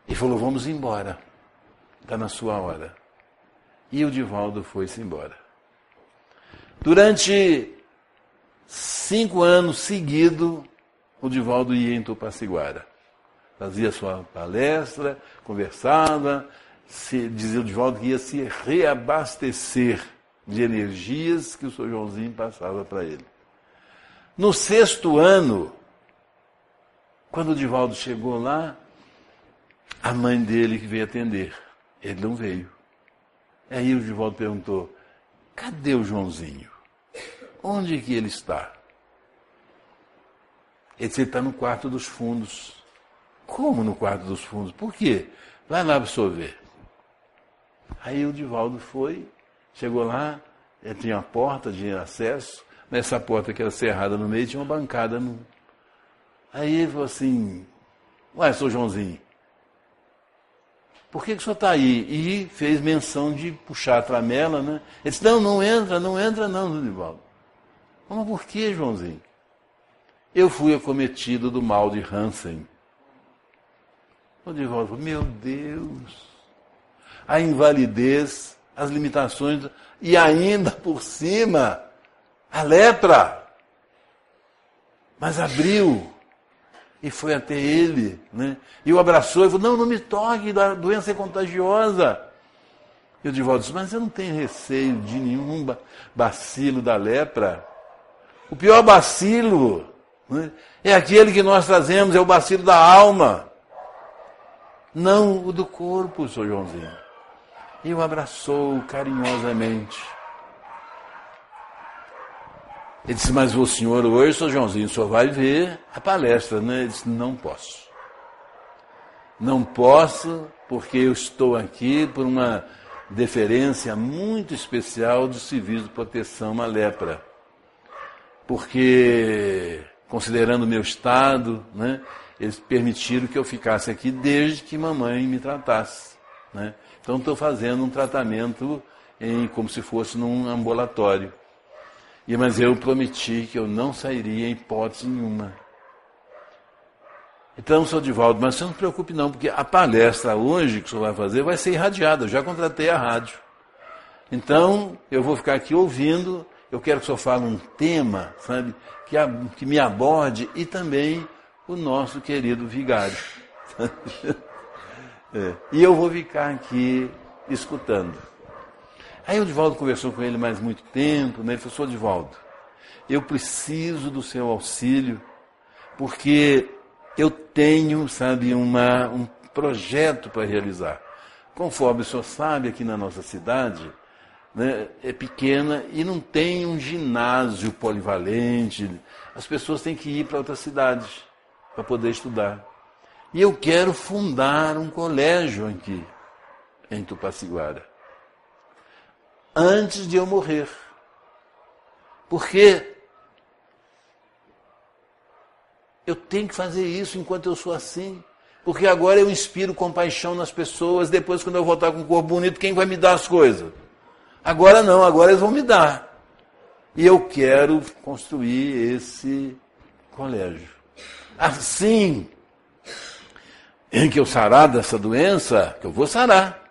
[0.07, 1.17] E falou: Vamos embora,
[2.03, 2.93] está na sua hora.
[3.91, 5.35] E o Divaldo foi-se embora.
[6.81, 7.73] Durante
[8.67, 10.61] cinco anos seguidos,
[11.21, 12.85] o Divaldo ia em Tupaciguara.
[13.57, 16.49] Fazia sua palestra, conversava,
[16.85, 20.03] se, dizia o Divaldo que ia se reabastecer
[20.45, 21.89] de energias que o Sr.
[21.89, 23.25] Joãozinho passava para ele.
[24.37, 25.73] No sexto ano,
[27.31, 28.75] quando o Divaldo chegou lá,
[30.01, 31.62] a mãe dele veio atender.
[32.03, 32.69] Ele não veio.
[33.69, 34.93] Aí o Divaldo perguntou:
[35.55, 36.69] cadê o Joãozinho?
[37.63, 38.73] Onde que ele está?
[40.99, 42.75] Ele disse: ele está no quarto dos fundos.
[43.47, 44.71] Como no quarto dos fundos?
[44.73, 45.29] Por quê?
[45.69, 46.57] Vai lá absorver.
[48.01, 49.27] Aí o Divaldo foi,
[49.73, 50.39] chegou lá,
[50.99, 55.19] tinha uma porta de acesso, nessa porta que era cerrada no meio tinha uma bancada.
[55.19, 55.39] No...
[56.51, 57.65] Aí ele falou assim,
[58.35, 59.19] ué, sou Joãozinho,
[61.13, 62.07] por que, que o senhor está aí?
[62.09, 64.81] E fez menção de puxar a tramela, né?
[65.05, 67.19] Ele disse, não, não entra, não entra não, Divaldo.
[68.09, 69.21] Mas por que, Joãozinho?
[70.33, 72.67] Eu fui acometido do mal de Hansen.
[74.43, 76.27] O Divaldo falou, meu Deus,
[77.27, 79.69] a invalidez, as limitações,
[80.01, 81.79] e ainda por cima,
[82.51, 83.47] a lepra.
[85.19, 86.11] Mas abriu
[87.03, 88.57] e foi até ele, né?
[88.85, 92.19] E o abraçou e falou: Não, não me toque, a doença é contagiosa.
[93.23, 95.75] E o Divaldo disse: Mas eu não tenho receio de nenhum
[96.15, 97.67] bacilo da lepra.
[98.49, 99.93] O pior bacilo
[100.29, 100.49] né,
[100.83, 103.51] é aquele que nós trazemos, é o bacilo da alma,
[104.95, 106.47] não o do corpo, Sr.
[106.47, 107.03] Joãozinho
[107.83, 110.01] e o abraçou carinhosamente.
[113.05, 116.81] Ele disse, mas o senhor hoje, seu Joãozinho, senhor vai ver a palestra, né?
[116.81, 117.83] Ele disse, não posso.
[119.37, 122.65] Não posso, porque eu estou aqui por uma
[123.09, 127.21] deferência muito especial do Serviço de Proteção à Lepra.
[128.47, 132.01] Porque, considerando o meu estado, né,
[132.39, 136.15] eles permitiram que eu ficasse aqui desde que mamãe me tratasse.
[136.53, 136.73] Né?
[137.01, 138.81] Então estou fazendo um tratamento
[139.19, 141.33] em, como se fosse num ambulatório.
[142.27, 145.53] E, mas eu prometi que eu não sairia em hipótese nenhuma.
[147.57, 150.89] Então, senhor Divaldo, mas você não se preocupe não, porque a palestra hoje que o
[150.89, 152.25] senhor vai fazer vai ser irradiada.
[152.25, 153.37] Eu já contratei a rádio.
[154.31, 156.45] Então, eu vou ficar aqui ouvindo.
[156.71, 158.73] Eu quero que o senhor fale um tema, sabe,
[159.05, 161.27] que, a, que me aborde e também
[161.67, 163.17] o nosso querido vigário.
[165.35, 165.55] É.
[165.71, 167.09] E eu vou ficar aqui
[167.49, 168.13] escutando.
[169.25, 171.53] Aí o Divaldo conversou com ele mais muito tempo, né?
[171.53, 171.91] Ele falou, Sr.
[171.91, 172.37] Divaldo,
[173.09, 175.21] eu preciso do seu auxílio,
[175.97, 176.69] porque
[177.17, 181.01] eu tenho, sabe, uma, um projeto para realizar.
[181.55, 183.91] Conforme o senhor sabe, aqui na nossa cidade,
[184.53, 188.89] né, é pequena e não tem um ginásio polivalente.
[189.35, 191.07] As pessoas têm que ir para outra cidade
[191.73, 192.65] para poder estudar.
[193.33, 196.03] E eu quero fundar um colégio aqui,
[196.91, 197.92] em Tupaciguara.
[199.55, 200.67] Antes de eu morrer.
[202.29, 202.95] Porque
[206.05, 208.23] eu tenho que fazer isso enquanto eu sou assim.
[208.63, 211.09] Porque agora eu inspiro compaixão nas pessoas.
[211.09, 213.71] Depois, quando eu voltar com um corpo bonito, quem vai me dar as coisas?
[214.43, 216.21] Agora não, agora eles vão me dar.
[216.95, 219.57] E eu quero construir esse
[220.11, 220.69] colégio.
[221.37, 222.29] Assim
[223.91, 226.62] em que eu sarar dessa doença, que eu vou sarar.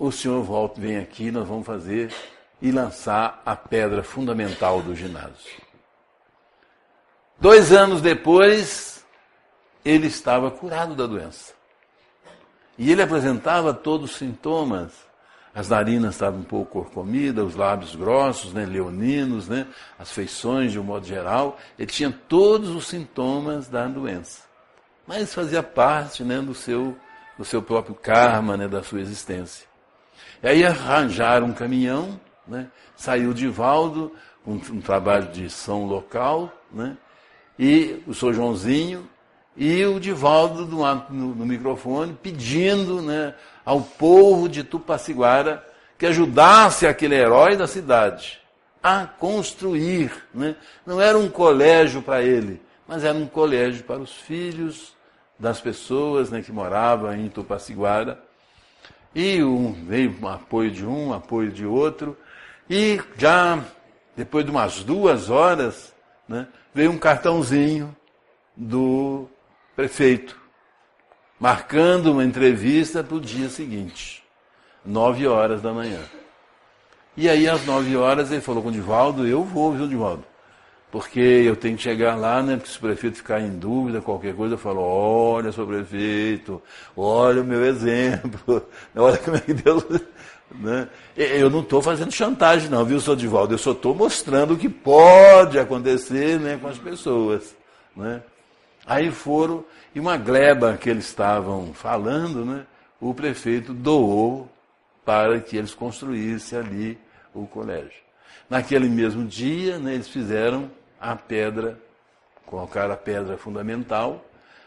[0.00, 2.12] O senhor volta, vem aqui, nós vamos fazer
[2.60, 5.60] e lançar a pedra fundamental do ginásio.
[7.38, 9.04] Dois anos depois,
[9.84, 11.52] ele estava curado da doença.
[12.78, 14.92] E ele apresentava todos os sintomas.
[15.54, 19.66] As narinas estavam um pouco corcomidas, os lábios grossos, né, leoninos, né,
[19.98, 21.58] as feições de um modo geral.
[21.78, 24.50] Ele tinha todos os sintomas da doença
[25.10, 26.96] mas fazia parte né, do, seu,
[27.36, 29.66] do seu próprio karma, né, da sua existência.
[30.42, 34.12] E aí arranjaram um caminhão, né, saiu Divaldo
[34.46, 36.96] um, um trabalho de som local, né?
[37.58, 38.32] e o Sr.
[38.32, 39.08] Joãozinho
[39.56, 43.34] e o Divaldo no, no, no microfone pedindo né,
[43.64, 45.64] ao povo de Tupaciguara
[45.98, 48.40] que ajudasse aquele herói da cidade
[48.82, 50.10] a construir.
[50.32, 50.56] Né?
[50.86, 54.94] Não era um colégio para ele, mas era um colégio para os filhos
[55.38, 58.22] das pessoas né, que moravam em Tupaciguara.
[59.14, 62.16] E um, veio apoio de um, um apoio de outro.
[62.68, 63.64] E já
[64.16, 65.94] depois de umas duas horas,
[66.28, 67.96] né, veio um cartãozinho
[68.56, 69.26] do
[69.74, 70.38] prefeito,
[71.38, 74.22] marcando uma entrevista para o dia seguinte,
[74.84, 76.00] nove horas da manhã.
[77.16, 80.24] E aí, às nove horas, ele falou com o Divaldo, eu vou, viu, Divaldo?
[80.90, 82.56] Porque eu tenho que chegar lá, né?
[82.56, 86.60] Porque se o prefeito ficar em dúvida, qualquer coisa, eu falo, olha, seu prefeito,
[86.96, 88.66] olha o meu exemplo,
[88.96, 89.84] olha como é que Deus.
[90.52, 90.88] Né?
[91.16, 93.54] Eu não estou fazendo chantagem, não, viu, seu Divaldo?
[93.54, 97.54] Eu só estou mostrando o que pode acontecer né, com as pessoas.
[97.94, 98.20] Né?
[98.84, 99.64] Aí foram,
[99.94, 102.66] e uma gleba que eles estavam falando, né,
[103.00, 104.50] o prefeito doou
[105.04, 106.98] para que eles construíssem ali
[107.32, 108.02] o colégio.
[108.48, 110.68] Naquele mesmo dia, né, eles fizeram
[111.00, 111.78] a pedra,
[112.46, 114.24] colocaram a pedra fundamental.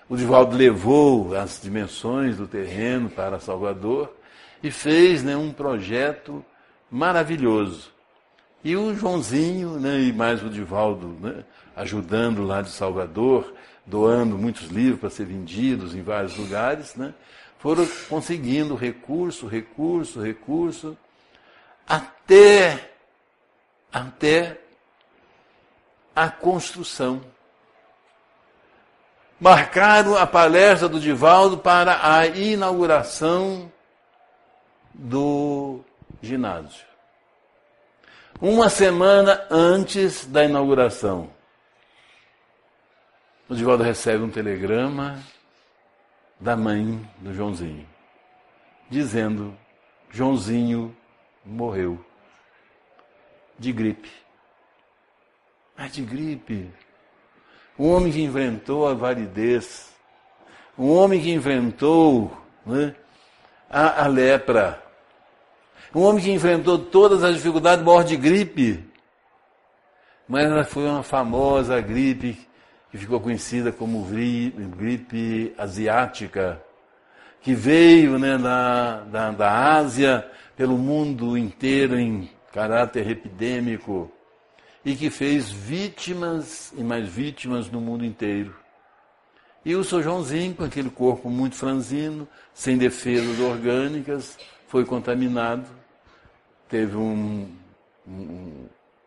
[0.09, 4.13] O Divaldo levou as dimensões do terreno para Salvador
[4.61, 6.43] e fez né, um projeto
[6.89, 7.91] maravilhoso.
[8.63, 11.43] E o Joãozinho, né, e mais o Divaldo, né,
[11.75, 13.53] ajudando lá de Salvador,
[13.85, 17.13] doando muitos livros para ser vendidos em vários lugares, né?
[17.63, 20.97] foram conseguindo recurso, recurso, recurso,
[21.87, 22.91] até,
[23.91, 24.59] até
[26.15, 27.21] a construção.
[29.39, 33.71] Marcaram a palestra do Divaldo para a inauguração
[34.93, 35.81] do
[36.21, 36.85] ginásio.
[38.39, 41.29] Uma semana antes da inauguração.
[43.49, 45.21] O Divaldo recebe um telegrama
[46.39, 47.87] da mãe do Joãozinho,
[48.89, 49.55] dizendo:
[50.09, 50.95] Joãozinho
[51.45, 52.03] morreu
[53.59, 54.22] de gripe.
[55.77, 56.69] Mas de gripe.
[57.77, 59.91] Um homem que inventou a validez,
[60.77, 62.31] um homem que inventou
[62.65, 62.95] né,
[63.69, 64.83] a, a lepra,
[65.93, 68.83] um homem que enfrentou todas as dificuldades morre de gripe.
[70.27, 72.47] Mas ela foi uma famosa gripe
[72.91, 74.05] que ficou conhecida como
[74.77, 76.61] gripe asiática,
[77.41, 84.11] que veio né, da, da, da Ásia pelo mundo inteiro em caráter epidêmico
[84.85, 88.55] e que fez vítimas e mais vítimas no mundo inteiro.
[89.65, 95.65] E o seu Joãozinho, com aquele corpo muito franzino, sem defesas orgânicas, foi contaminado,
[96.67, 97.49] teve um,
[98.05, 98.65] um,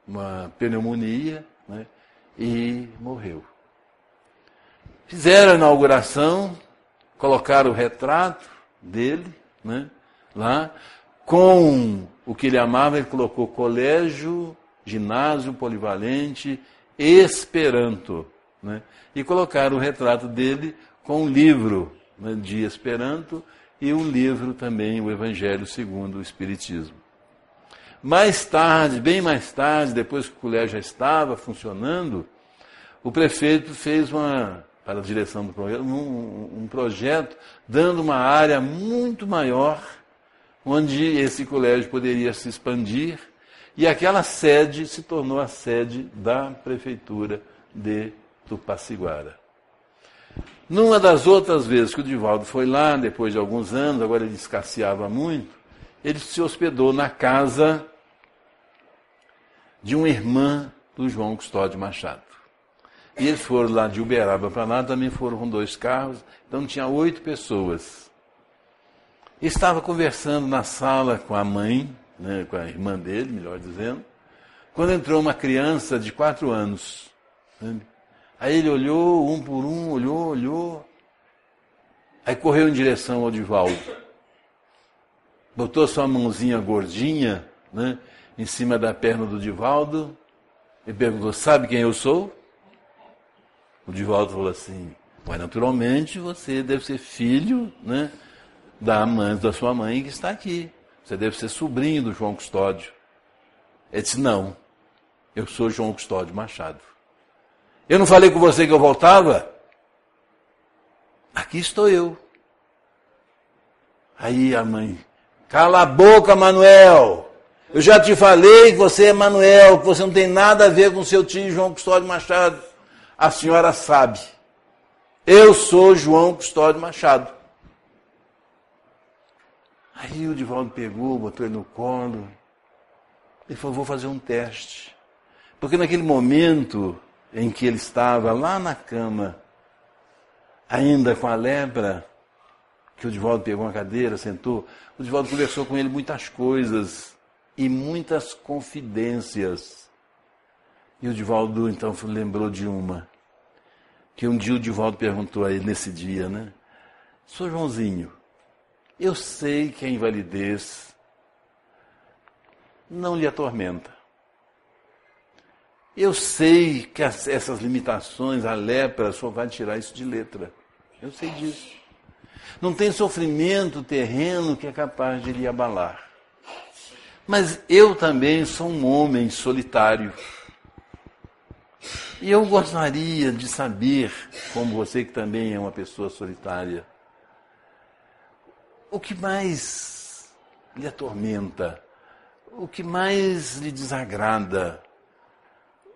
[0.09, 1.87] uma pneumonia né,
[2.39, 3.45] e morreu.
[5.07, 6.57] Fizeram a inauguração,
[7.18, 8.49] colocaram o retrato
[8.81, 9.91] dele, né,
[10.35, 10.70] lá,
[11.27, 14.57] com o que ele amava, ele colocou colégio,
[14.87, 16.59] ginásio polivalente,
[16.99, 18.26] Esperanto,
[18.62, 18.80] né,
[19.14, 20.74] e colocaram o retrato dele
[21.05, 23.45] com um livro né, de Esperanto
[23.78, 26.97] e um livro também, o Evangelho segundo o Espiritismo.
[28.03, 32.26] Mais tarde, bem mais tarde, depois que o colégio já estava funcionando,
[33.03, 38.61] o prefeito fez uma para a direção do projeto, um, um projeto dando uma área
[38.61, 39.82] muito maior
[40.64, 43.18] onde esse colégio poderia se expandir
[43.77, 47.43] e aquela sede se tornou a sede da prefeitura
[47.74, 48.12] de
[48.49, 49.39] Tupaciguara.
[50.68, 54.35] Numa das outras vezes que o Divaldo foi lá, depois de alguns anos, agora ele
[54.35, 55.55] escasseava muito,
[56.03, 57.85] ele se hospedou na casa
[59.83, 62.22] de uma irmã do João Custódio Machado.
[63.18, 66.18] E eles foram lá de Uberaba para lá, também foram com dois carros,
[66.49, 68.11] então tinha oito pessoas.
[69.41, 74.04] Estava conversando na sala com a mãe, né, com a irmã dele, melhor dizendo,
[74.74, 77.10] quando entrou uma criança de quatro anos.
[77.60, 77.80] Né?
[78.38, 80.88] Aí ele olhou, um por um, olhou, olhou.
[82.24, 83.78] Aí correu em direção ao Divaldo.
[85.54, 87.98] Botou sua mãozinha gordinha né,
[88.36, 90.16] em cima da perna do Divaldo
[90.86, 92.36] e perguntou: Sabe quem eu sou?
[93.86, 94.94] O Divaldo falou assim,
[95.24, 98.10] mas naturalmente você deve ser filho né,
[98.80, 100.70] da mãe, da sua mãe que está aqui.
[101.07, 102.92] Você deve ser sobrinho do João Custódio.
[103.92, 104.57] Ele disse, não,
[105.36, 106.80] eu sou João Custódio Machado.
[107.88, 109.48] Eu não falei com você que eu voltava?
[111.32, 112.18] Aqui estou eu.
[114.18, 114.98] Aí a mãe,
[115.48, 117.30] cala a boca, Manuel.
[117.72, 120.92] Eu já te falei que você é Manuel, que você não tem nada a ver
[120.92, 122.61] com seu tio João Custódio Machado.
[123.16, 124.18] A senhora sabe.
[125.24, 127.36] Eu sou João Custódio Machado.
[129.99, 132.28] Aí o Divaldo pegou, botou ele no colo.
[133.49, 134.94] Ele falou: vou fazer um teste.
[135.59, 137.01] Porque naquele momento
[137.32, 139.40] em que ele estava lá na cama,
[140.68, 142.07] ainda com a lepra,
[142.97, 144.66] que o Divaldo pegou uma cadeira, sentou,
[144.99, 147.16] o Divaldo conversou com ele muitas coisas
[147.57, 149.88] e muitas confidências.
[151.01, 153.09] E o Divaldo então lembrou de uma,
[154.14, 156.53] que um dia o Divaldo perguntou a ele nesse dia, né?
[157.26, 158.12] Sou Joãozinho,
[158.99, 160.94] eu sei que a invalidez
[162.88, 163.94] não lhe atormenta.
[165.97, 170.53] Eu sei que as, essas limitações, a lepra, só vai tirar isso de letra.
[171.01, 171.74] Eu sei disso.
[172.61, 176.07] Não tem sofrimento terreno que é capaz de lhe abalar.
[177.26, 180.12] Mas eu também sou um homem solitário.
[182.20, 184.12] E eu gostaria de saber,
[184.55, 186.86] como você que também é uma pessoa solitária,
[188.97, 190.34] o que mais
[190.74, 191.84] lhe atormenta,
[192.51, 194.82] o que mais lhe desagrada,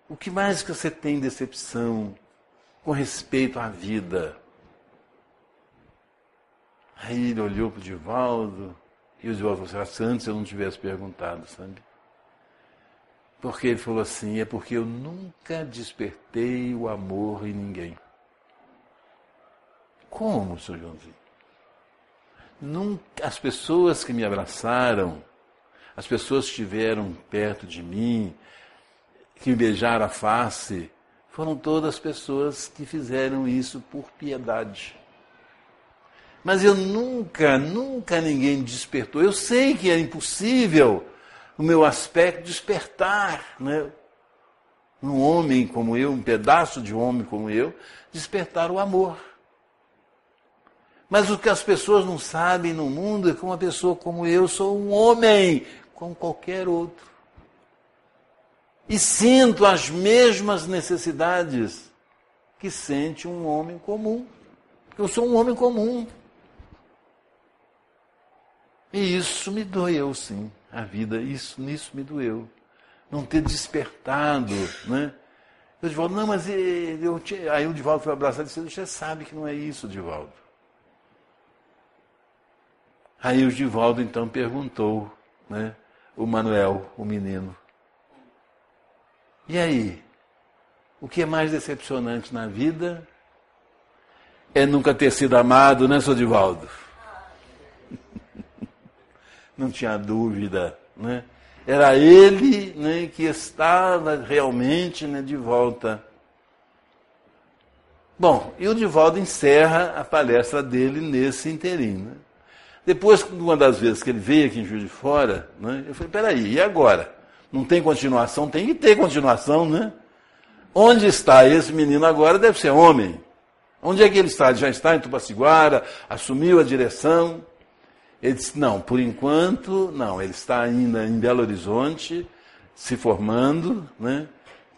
[0.07, 2.14] o que mais que você tem decepção
[2.84, 4.36] com respeito à vida.
[6.94, 8.76] Aí ele olhou para o Divaldo,
[9.22, 11.82] e o Divaldo falou assim, ah, antes eu não tivesse perguntado, sabe?
[13.40, 17.98] Porque ele falou assim, é porque eu nunca despertei o amor em ninguém.
[20.11, 20.76] Como, Sr.
[20.76, 21.19] Joãozinho?
[22.61, 25.22] Nunca, as pessoas que me abraçaram,
[25.96, 28.34] as pessoas que estiveram perto de mim,
[29.36, 30.90] que me beijaram a face,
[31.30, 34.96] foram todas pessoas que fizeram isso por piedade.
[36.42, 39.22] Mas eu nunca, nunca ninguém despertou.
[39.22, 41.06] Eu sei que é impossível
[41.56, 43.90] o meu aspecto despertar, né?
[45.02, 47.74] Um homem como eu, um pedaço de homem como eu,
[48.12, 49.18] despertar o amor.
[51.11, 54.46] Mas o que as pessoas não sabem no mundo é que uma pessoa como eu
[54.46, 57.04] sou um homem, como qualquer outro.
[58.88, 61.90] E sinto as mesmas necessidades
[62.61, 64.24] que sente um homem comum.
[64.96, 66.06] Eu sou um homem comum.
[68.92, 70.50] E isso me doeu, sim.
[70.70, 72.48] A vida, isso, nisso me doeu.
[73.11, 74.54] Não ter despertado,
[74.86, 75.12] né?
[75.82, 77.20] Eu Divaldo, não, mas eu,
[77.52, 80.32] aí o Divaldo foi abraçado e disse, você sabe que não é isso, Divaldo.
[83.22, 85.12] Aí o Divaldo então perguntou,
[85.48, 85.74] né?
[86.16, 87.54] O Manuel, o menino.
[89.48, 90.02] E aí?
[91.00, 93.06] O que é mais decepcionante na vida
[94.54, 96.68] é nunca ter sido amado, né, seu Divaldo?
[99.56, 101.24] não tinha dúvida, né?
[101.66, 106.02] Era ele né, que estava realmente né, de volta.
[108.18, 112.06] Bom, e o Divaldo encerra a palestra dele nesse inteirinho.
[112.06, 112.16] Né?
[112.85, 116.11] Depois, uma das vezes que ele veio aqui em Juiz de Fora, né, eu falei,
[116.11, 117.14] peraí, e agora?
[117.53, 118.49] Não tem continuação?
[118.49, 119.93] Tem que ter continuação, né?
[120.74, 122.39] Onde está esse menino agora?
[122.39, 123.20] Deve ser homem.
[123.83, 124.51] Onde é que ele está?
[124.51, 127.45] Ele já está em Tupaciguara, assumiu a direção.
[128.22, 130.22] Ele disse: não, por enquanto, não.
[130.22, 132.26] Ele está ainda em Belo Horizonte,
[132.74, 134.28] se formando, né,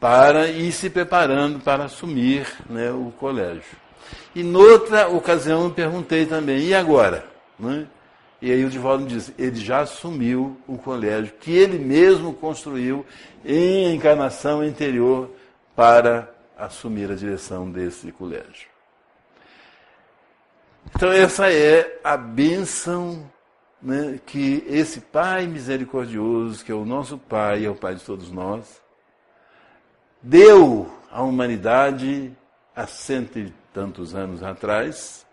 [0.00, 3.76] para ir se preparando para assumir né, o colégio.
[4.34, 7.31] E noutra ocasião eu perguntei também: e agora?
[7.62, 7.86] Né?
[8.40, 13.06] E aí o Divaldo me ele já assumiu o colégio que ele mesmo construiu
[13.44, 15.30] em encarnação anterior
[15.76, 18.72] para assumir a direção desse colégio.
[20.94, 23.30] Então, essa é a bênção
[23.80, 28.30] né, que esse Pai misericordioso, que é o nosso Pai, é o Pai de todos
[28.30, 28.82] nós,
[30.20, 32.36] deu à humanidade
[32.74, 35.24] há cento e tantos anos atrás,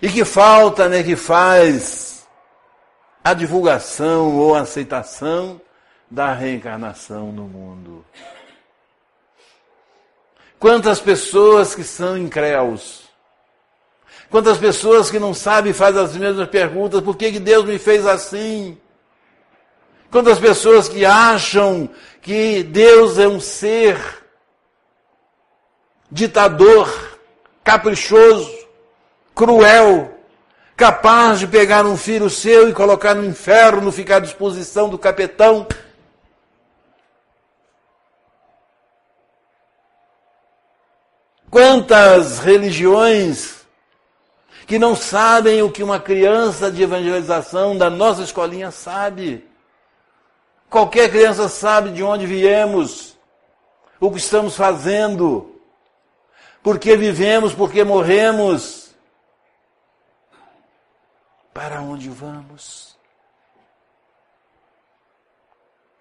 [0.00, 2.26] e que falta, né, que faz
[3.22, 5.60] a divulgação ou aceitação
[6.10, 8.04] da reencarnação no mundo.
[10.58, 13.08] Quantas pessoas que são incréus,
[14.30, 18.06] Quantas pessoas que não sabem fazem as mesmas perguntas: por que, que Deus me fez
[18.06, 18.78] assim?
[20.10, 21.88] Quantas pessoas que acham
[22.20, 23.98] que Deus é um ser
[26.10, 27.18] ditador,
[27.62, 28.50] caprichoso,
[29.38, 30.12] cruel,
[30.76, 35.64] capaz de pegar um filho seu e colocar no inferno, ficar à disposição do capetão.
[41.48, 43.58] Quantas religiões
[44.66, 49.48] que não sabem o que uma criança de evangelização da nossa escolinha sabe.
[50.68, 53.16] Qualquer criança sabe de onde viemos,
[53.98, 55.58] o que estamos fazendo,
[56.62, 58.87] por que vivemos, por que morremos,
[61.58, 62.96] para onde vamos.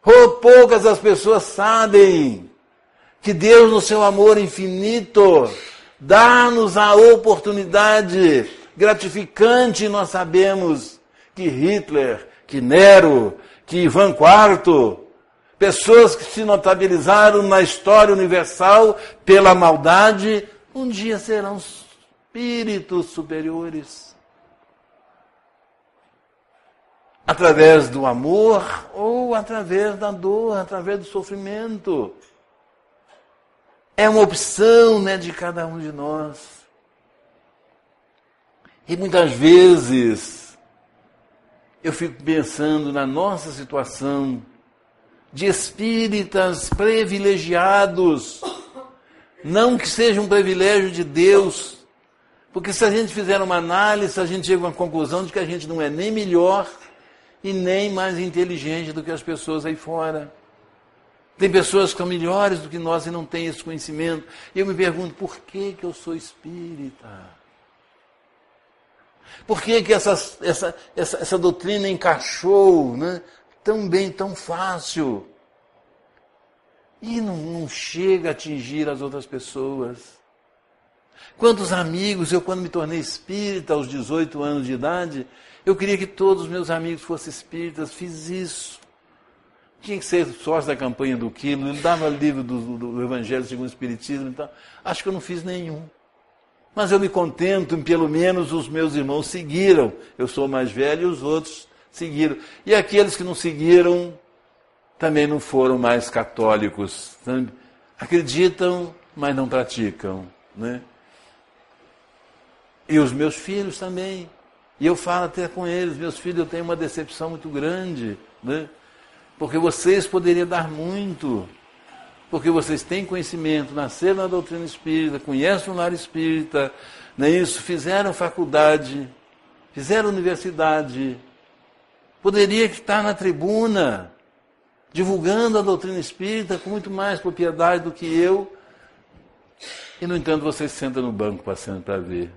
[0.05, 2.47] Oh, poucas as pessoas sabem
[3.19, 5.51] que Deus, no seu amor infinito,
[5.99, 8.47] dá-nos a oportunidade
[8.77, 10.99] gratificante, nós sabemos
[11.33, 14.99] que Hitler, que Nero, que Ivan IV,
[15.57, 18.95] pessoas que se notabilizaram na história universal
[19.25, 24.06] pela maldade, um dia serão espíritos superiores.
[27.27, 28.63] Através do amor
[28.93, 32.15] ou através da dor, através do sofrimento.
[33.97, 36.57] É uma opção né, de cada um de nós.
[38.87, 40.57] E muitas vezes
[41.83, 44.41] eu fico pensando na nossa situação
[45.33, 48.41] de espíritas privilegiados.
[49.43, 51.77] Não que seja um privilégio de Deus,
[52.51, 55.39] porque se a gente fizer uma análise, a gente chega a uma conclusão de que
[55.39, 56.67] a gente não é nem melhor
[57.47, 60.33] e nem mais inteligente do que as pessoas aí fora.
[61.37, 64.27] Tem pessoas que são melhores do que nós e não têm esse conhecimento.
[64.53, 67.07] E eu me pergunto, por que, que eu sou espírita?
[69.45, 73.21] Por que, que essa, essa, essa, essa doutrina encaixou né,
[73.63, 75.25] tão bem, tão fácil?
[77.01, 80.17] E não, não chega a atingir as outras pessoas.
[81.37, 85.25] Quantos amigos, eu quando me tornei espírita aos 18 anos de idade,
[85.67, 88.79] eu queria que todos os meus amigos fossem espíritas, fiz isso.
[89.81, 93.65] Tinha que ser sócio da campanha do Quilo, ele dava livro do, do, Evangelho segundo
[93.65, 94.49] o Espiritismo e tal.
[94.85, 95.83] Acho que eu não fiz nenhum.
[96.73, 99.91] Mas eu me contento em pelo menos os meus irmãos seguiram.
[100.17, 102.37] Eu sou mais velho e os outros seguiram.
[102.65, 104.17] E aqueles que não seguiram
[104.97, 107.17] também não foram mais católicos.
[107.25, 107.49] Sabe?
[107.99, 110.25] Acreditam, mas não praticam.
[110.55, 110.81] Né?
[112.87, 114.29] E os meus filhos também.
[114.79, 118.17] E eu falo até com eles, meus filhos, eu tenho uma decepção muito grande.
[118.43, 118.69] Né?
[119.37, 121.47] Porque vocês poderiam dar muito.
[122.29, 126.71] Porque vocês têm conhecimento, nasceram na doutrina espírita, conhecem o lar espírita,
[127.17, 127.61] não é isso?
[127.61, 129.07] Fizeram faculdade,
[129.73, 131.17] fizeram universidade.
[132.21, 134.11] Poderia estar na tribuna,
[134.91, 138.51] divulgando a doutrina espírita com muito mais propriedade do que eu.
[140.01, 142.29] E, no entanto, vocês sentam no banco passando para ver.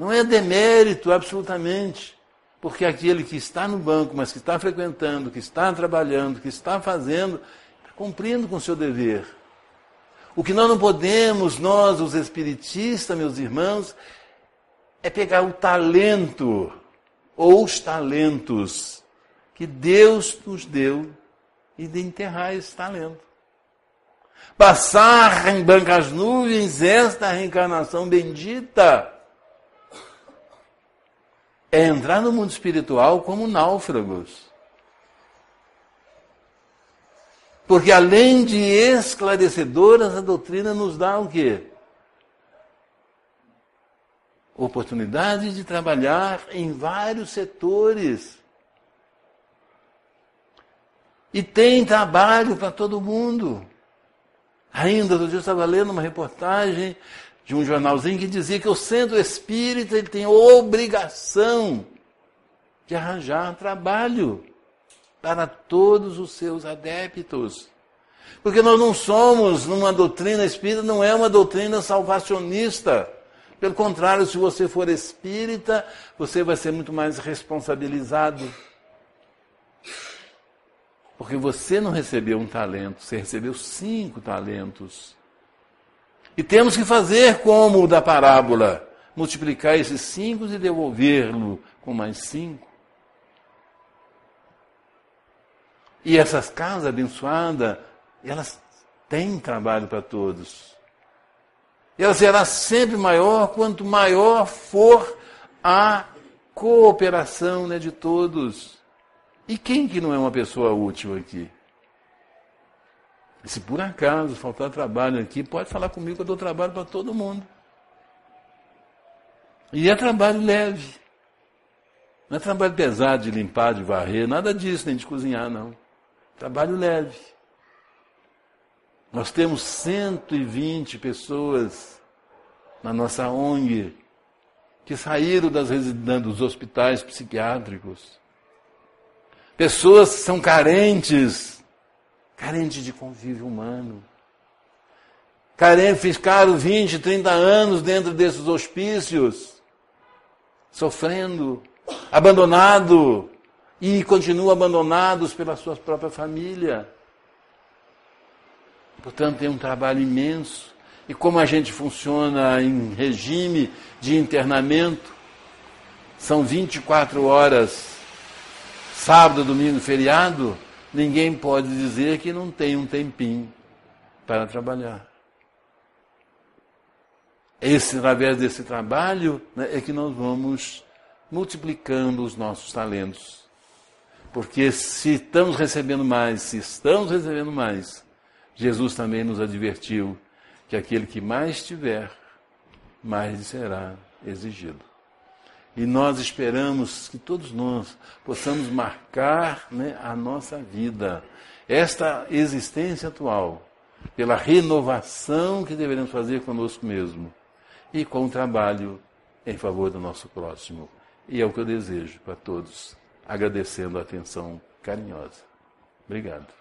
[0.00, 2.18] Não é demérito, absolutamente.
[2.58, 6.80] Porque aquele que está no banco, mas que está frequentando, que está trabalhando, que está
[6.80, 7.38] fazendo,
[7.82, 9.26] está cumprindo com o seu dever.
[10.34, 13.94] O que nós não podemos, nós, os espiritistas, meus irmãos,
[15.02, 16.72] é pegar o talento
[17.36, 19.02] ou os talentos
[19.54, 21.10] que Deus nos deu
[21.76, 23.20] e de enterrar esse talento.
[24.56, 29.19] Passar em brancas nuvens esta reencarnação bendita
[31.70, 34.50] é entrar no mundo espiritual como náufragos.
[37.66, 41.68] Porque além de esclarecedoras, a doutrina nos dá o quê?
[44.56, 48.38] Oportunidade de trabalhar em vários setores.
[51.32, 53.64] E tem trabalho para todo mundo.
[54.72, 56.96] Ainda, outro dia eu estava lendo uma reportagem
[57.50, 61.84] de um jornalzinho que dizia que o centro espírita ele tem obrigação
[62.86, 64.44] de arranjar trabalho
[65.20, 67.68] para todos os seus adeptos.
[68.40, 73.12] Porque nós não somos, numa doutrina espírita, não é uma doutrina salvacionista.
[73.58, 75.84] Pelo contrário, se você for espírita,
[76.16, 78.48] você vai ser muito mais responsabilizado.
[81.18, 85.18] Porque você não recebeu um talento, você recebeu cinco talentos.
[86.40, 92.16] E temos que fazer como o da parábola: multiplicar esses cinco e devolver-lo com mais
[92.16, 92.66] cinco.
[96.02, 97.76] E essas casas abençoadas,
[98.24, 98.58] elas
[99.06, 100.74] têm trabalho para todos.
[101.98, 105.18] Ela será sempre maior quanto maior for
[105.62, 106.06] a
[106.54, 108.78] cooperação né, de todos.
[109.46, 111.50] E quem que não é uma pessoa útil aqui?
[113.44, 117.14] Se por acaso faltar trabalho aqui, pode falar comigo que eu dou trabalho para todo
[117.14, 117.46] mundo.
[119.72, 120.96] E é trabalho leve.
[122.28, 125.76] Não é trabalho pesado de limpar, de varrer, nada disso, nem de cozinhar, não.
[126.38, 127.18] Trabalho leve.
[129.12, 132.00] Nós temos 120 pessoas
[132.82, 133.96] na nossa ONG
[134.84, 138.18] que saíram das dos hospitais psiquiátricos.
[139.56, 141.59] Pessoas que são carentes,
[142.40, 144.02] carentes de convívio humano.
[145.58, 149.60] Carentes, ficaram 20, 30 anos dentro desses hospícios,
[150.72, 151.62] sofrendo,
[152.10, 153.30] abandonado,
[153.78, 156.88] e continuam abandonados pela sua própria família.
[159.02, 160.74] Portanto, tem um trabalho imenso.
[161.06, 163.70] E como a gente funciona em regime
[164.00, 165.12] de internamento,
[166.18, 167.96] são 24 horas,
[168.94, 170.56] sábado, domingo, feriado,
[170.92, 173.52] ninguém pode dizer que não tem um tempinho
[174.26, 175.08] para trabalhar.
[177.60, 180.84] Esse, através desse trabalho né, é que nós vamos
[181.30, 183.44] multiplicando os nossos talentos.
[184.32, 188.04] Porque se estamos recebendo mais, se estamos recebendo mais,
[188.54, 190.16] Jesus também nos advertiu
[190.68, 192.10] que aquele que mais tiver,
[193.02, 194.89] mais será exigido.
[195.76, 201.22] E nós esperamos que todos nós possamos marcar né, a nossa vida,
[201.68, 203.66] esta existência atual,
[204.16, 207.32] pela renovação que devemos fazer conosco mesmo
[207.92, 209.00] e com o trabalho
[209.46, 210.88] em favor do nosso próximo.
[211.28, 212.96] E é o que eu desejo para todos,
[213.26, 215.42] agradecendo a atenção carinhosa.
[216.06, 216.52] Obrigado.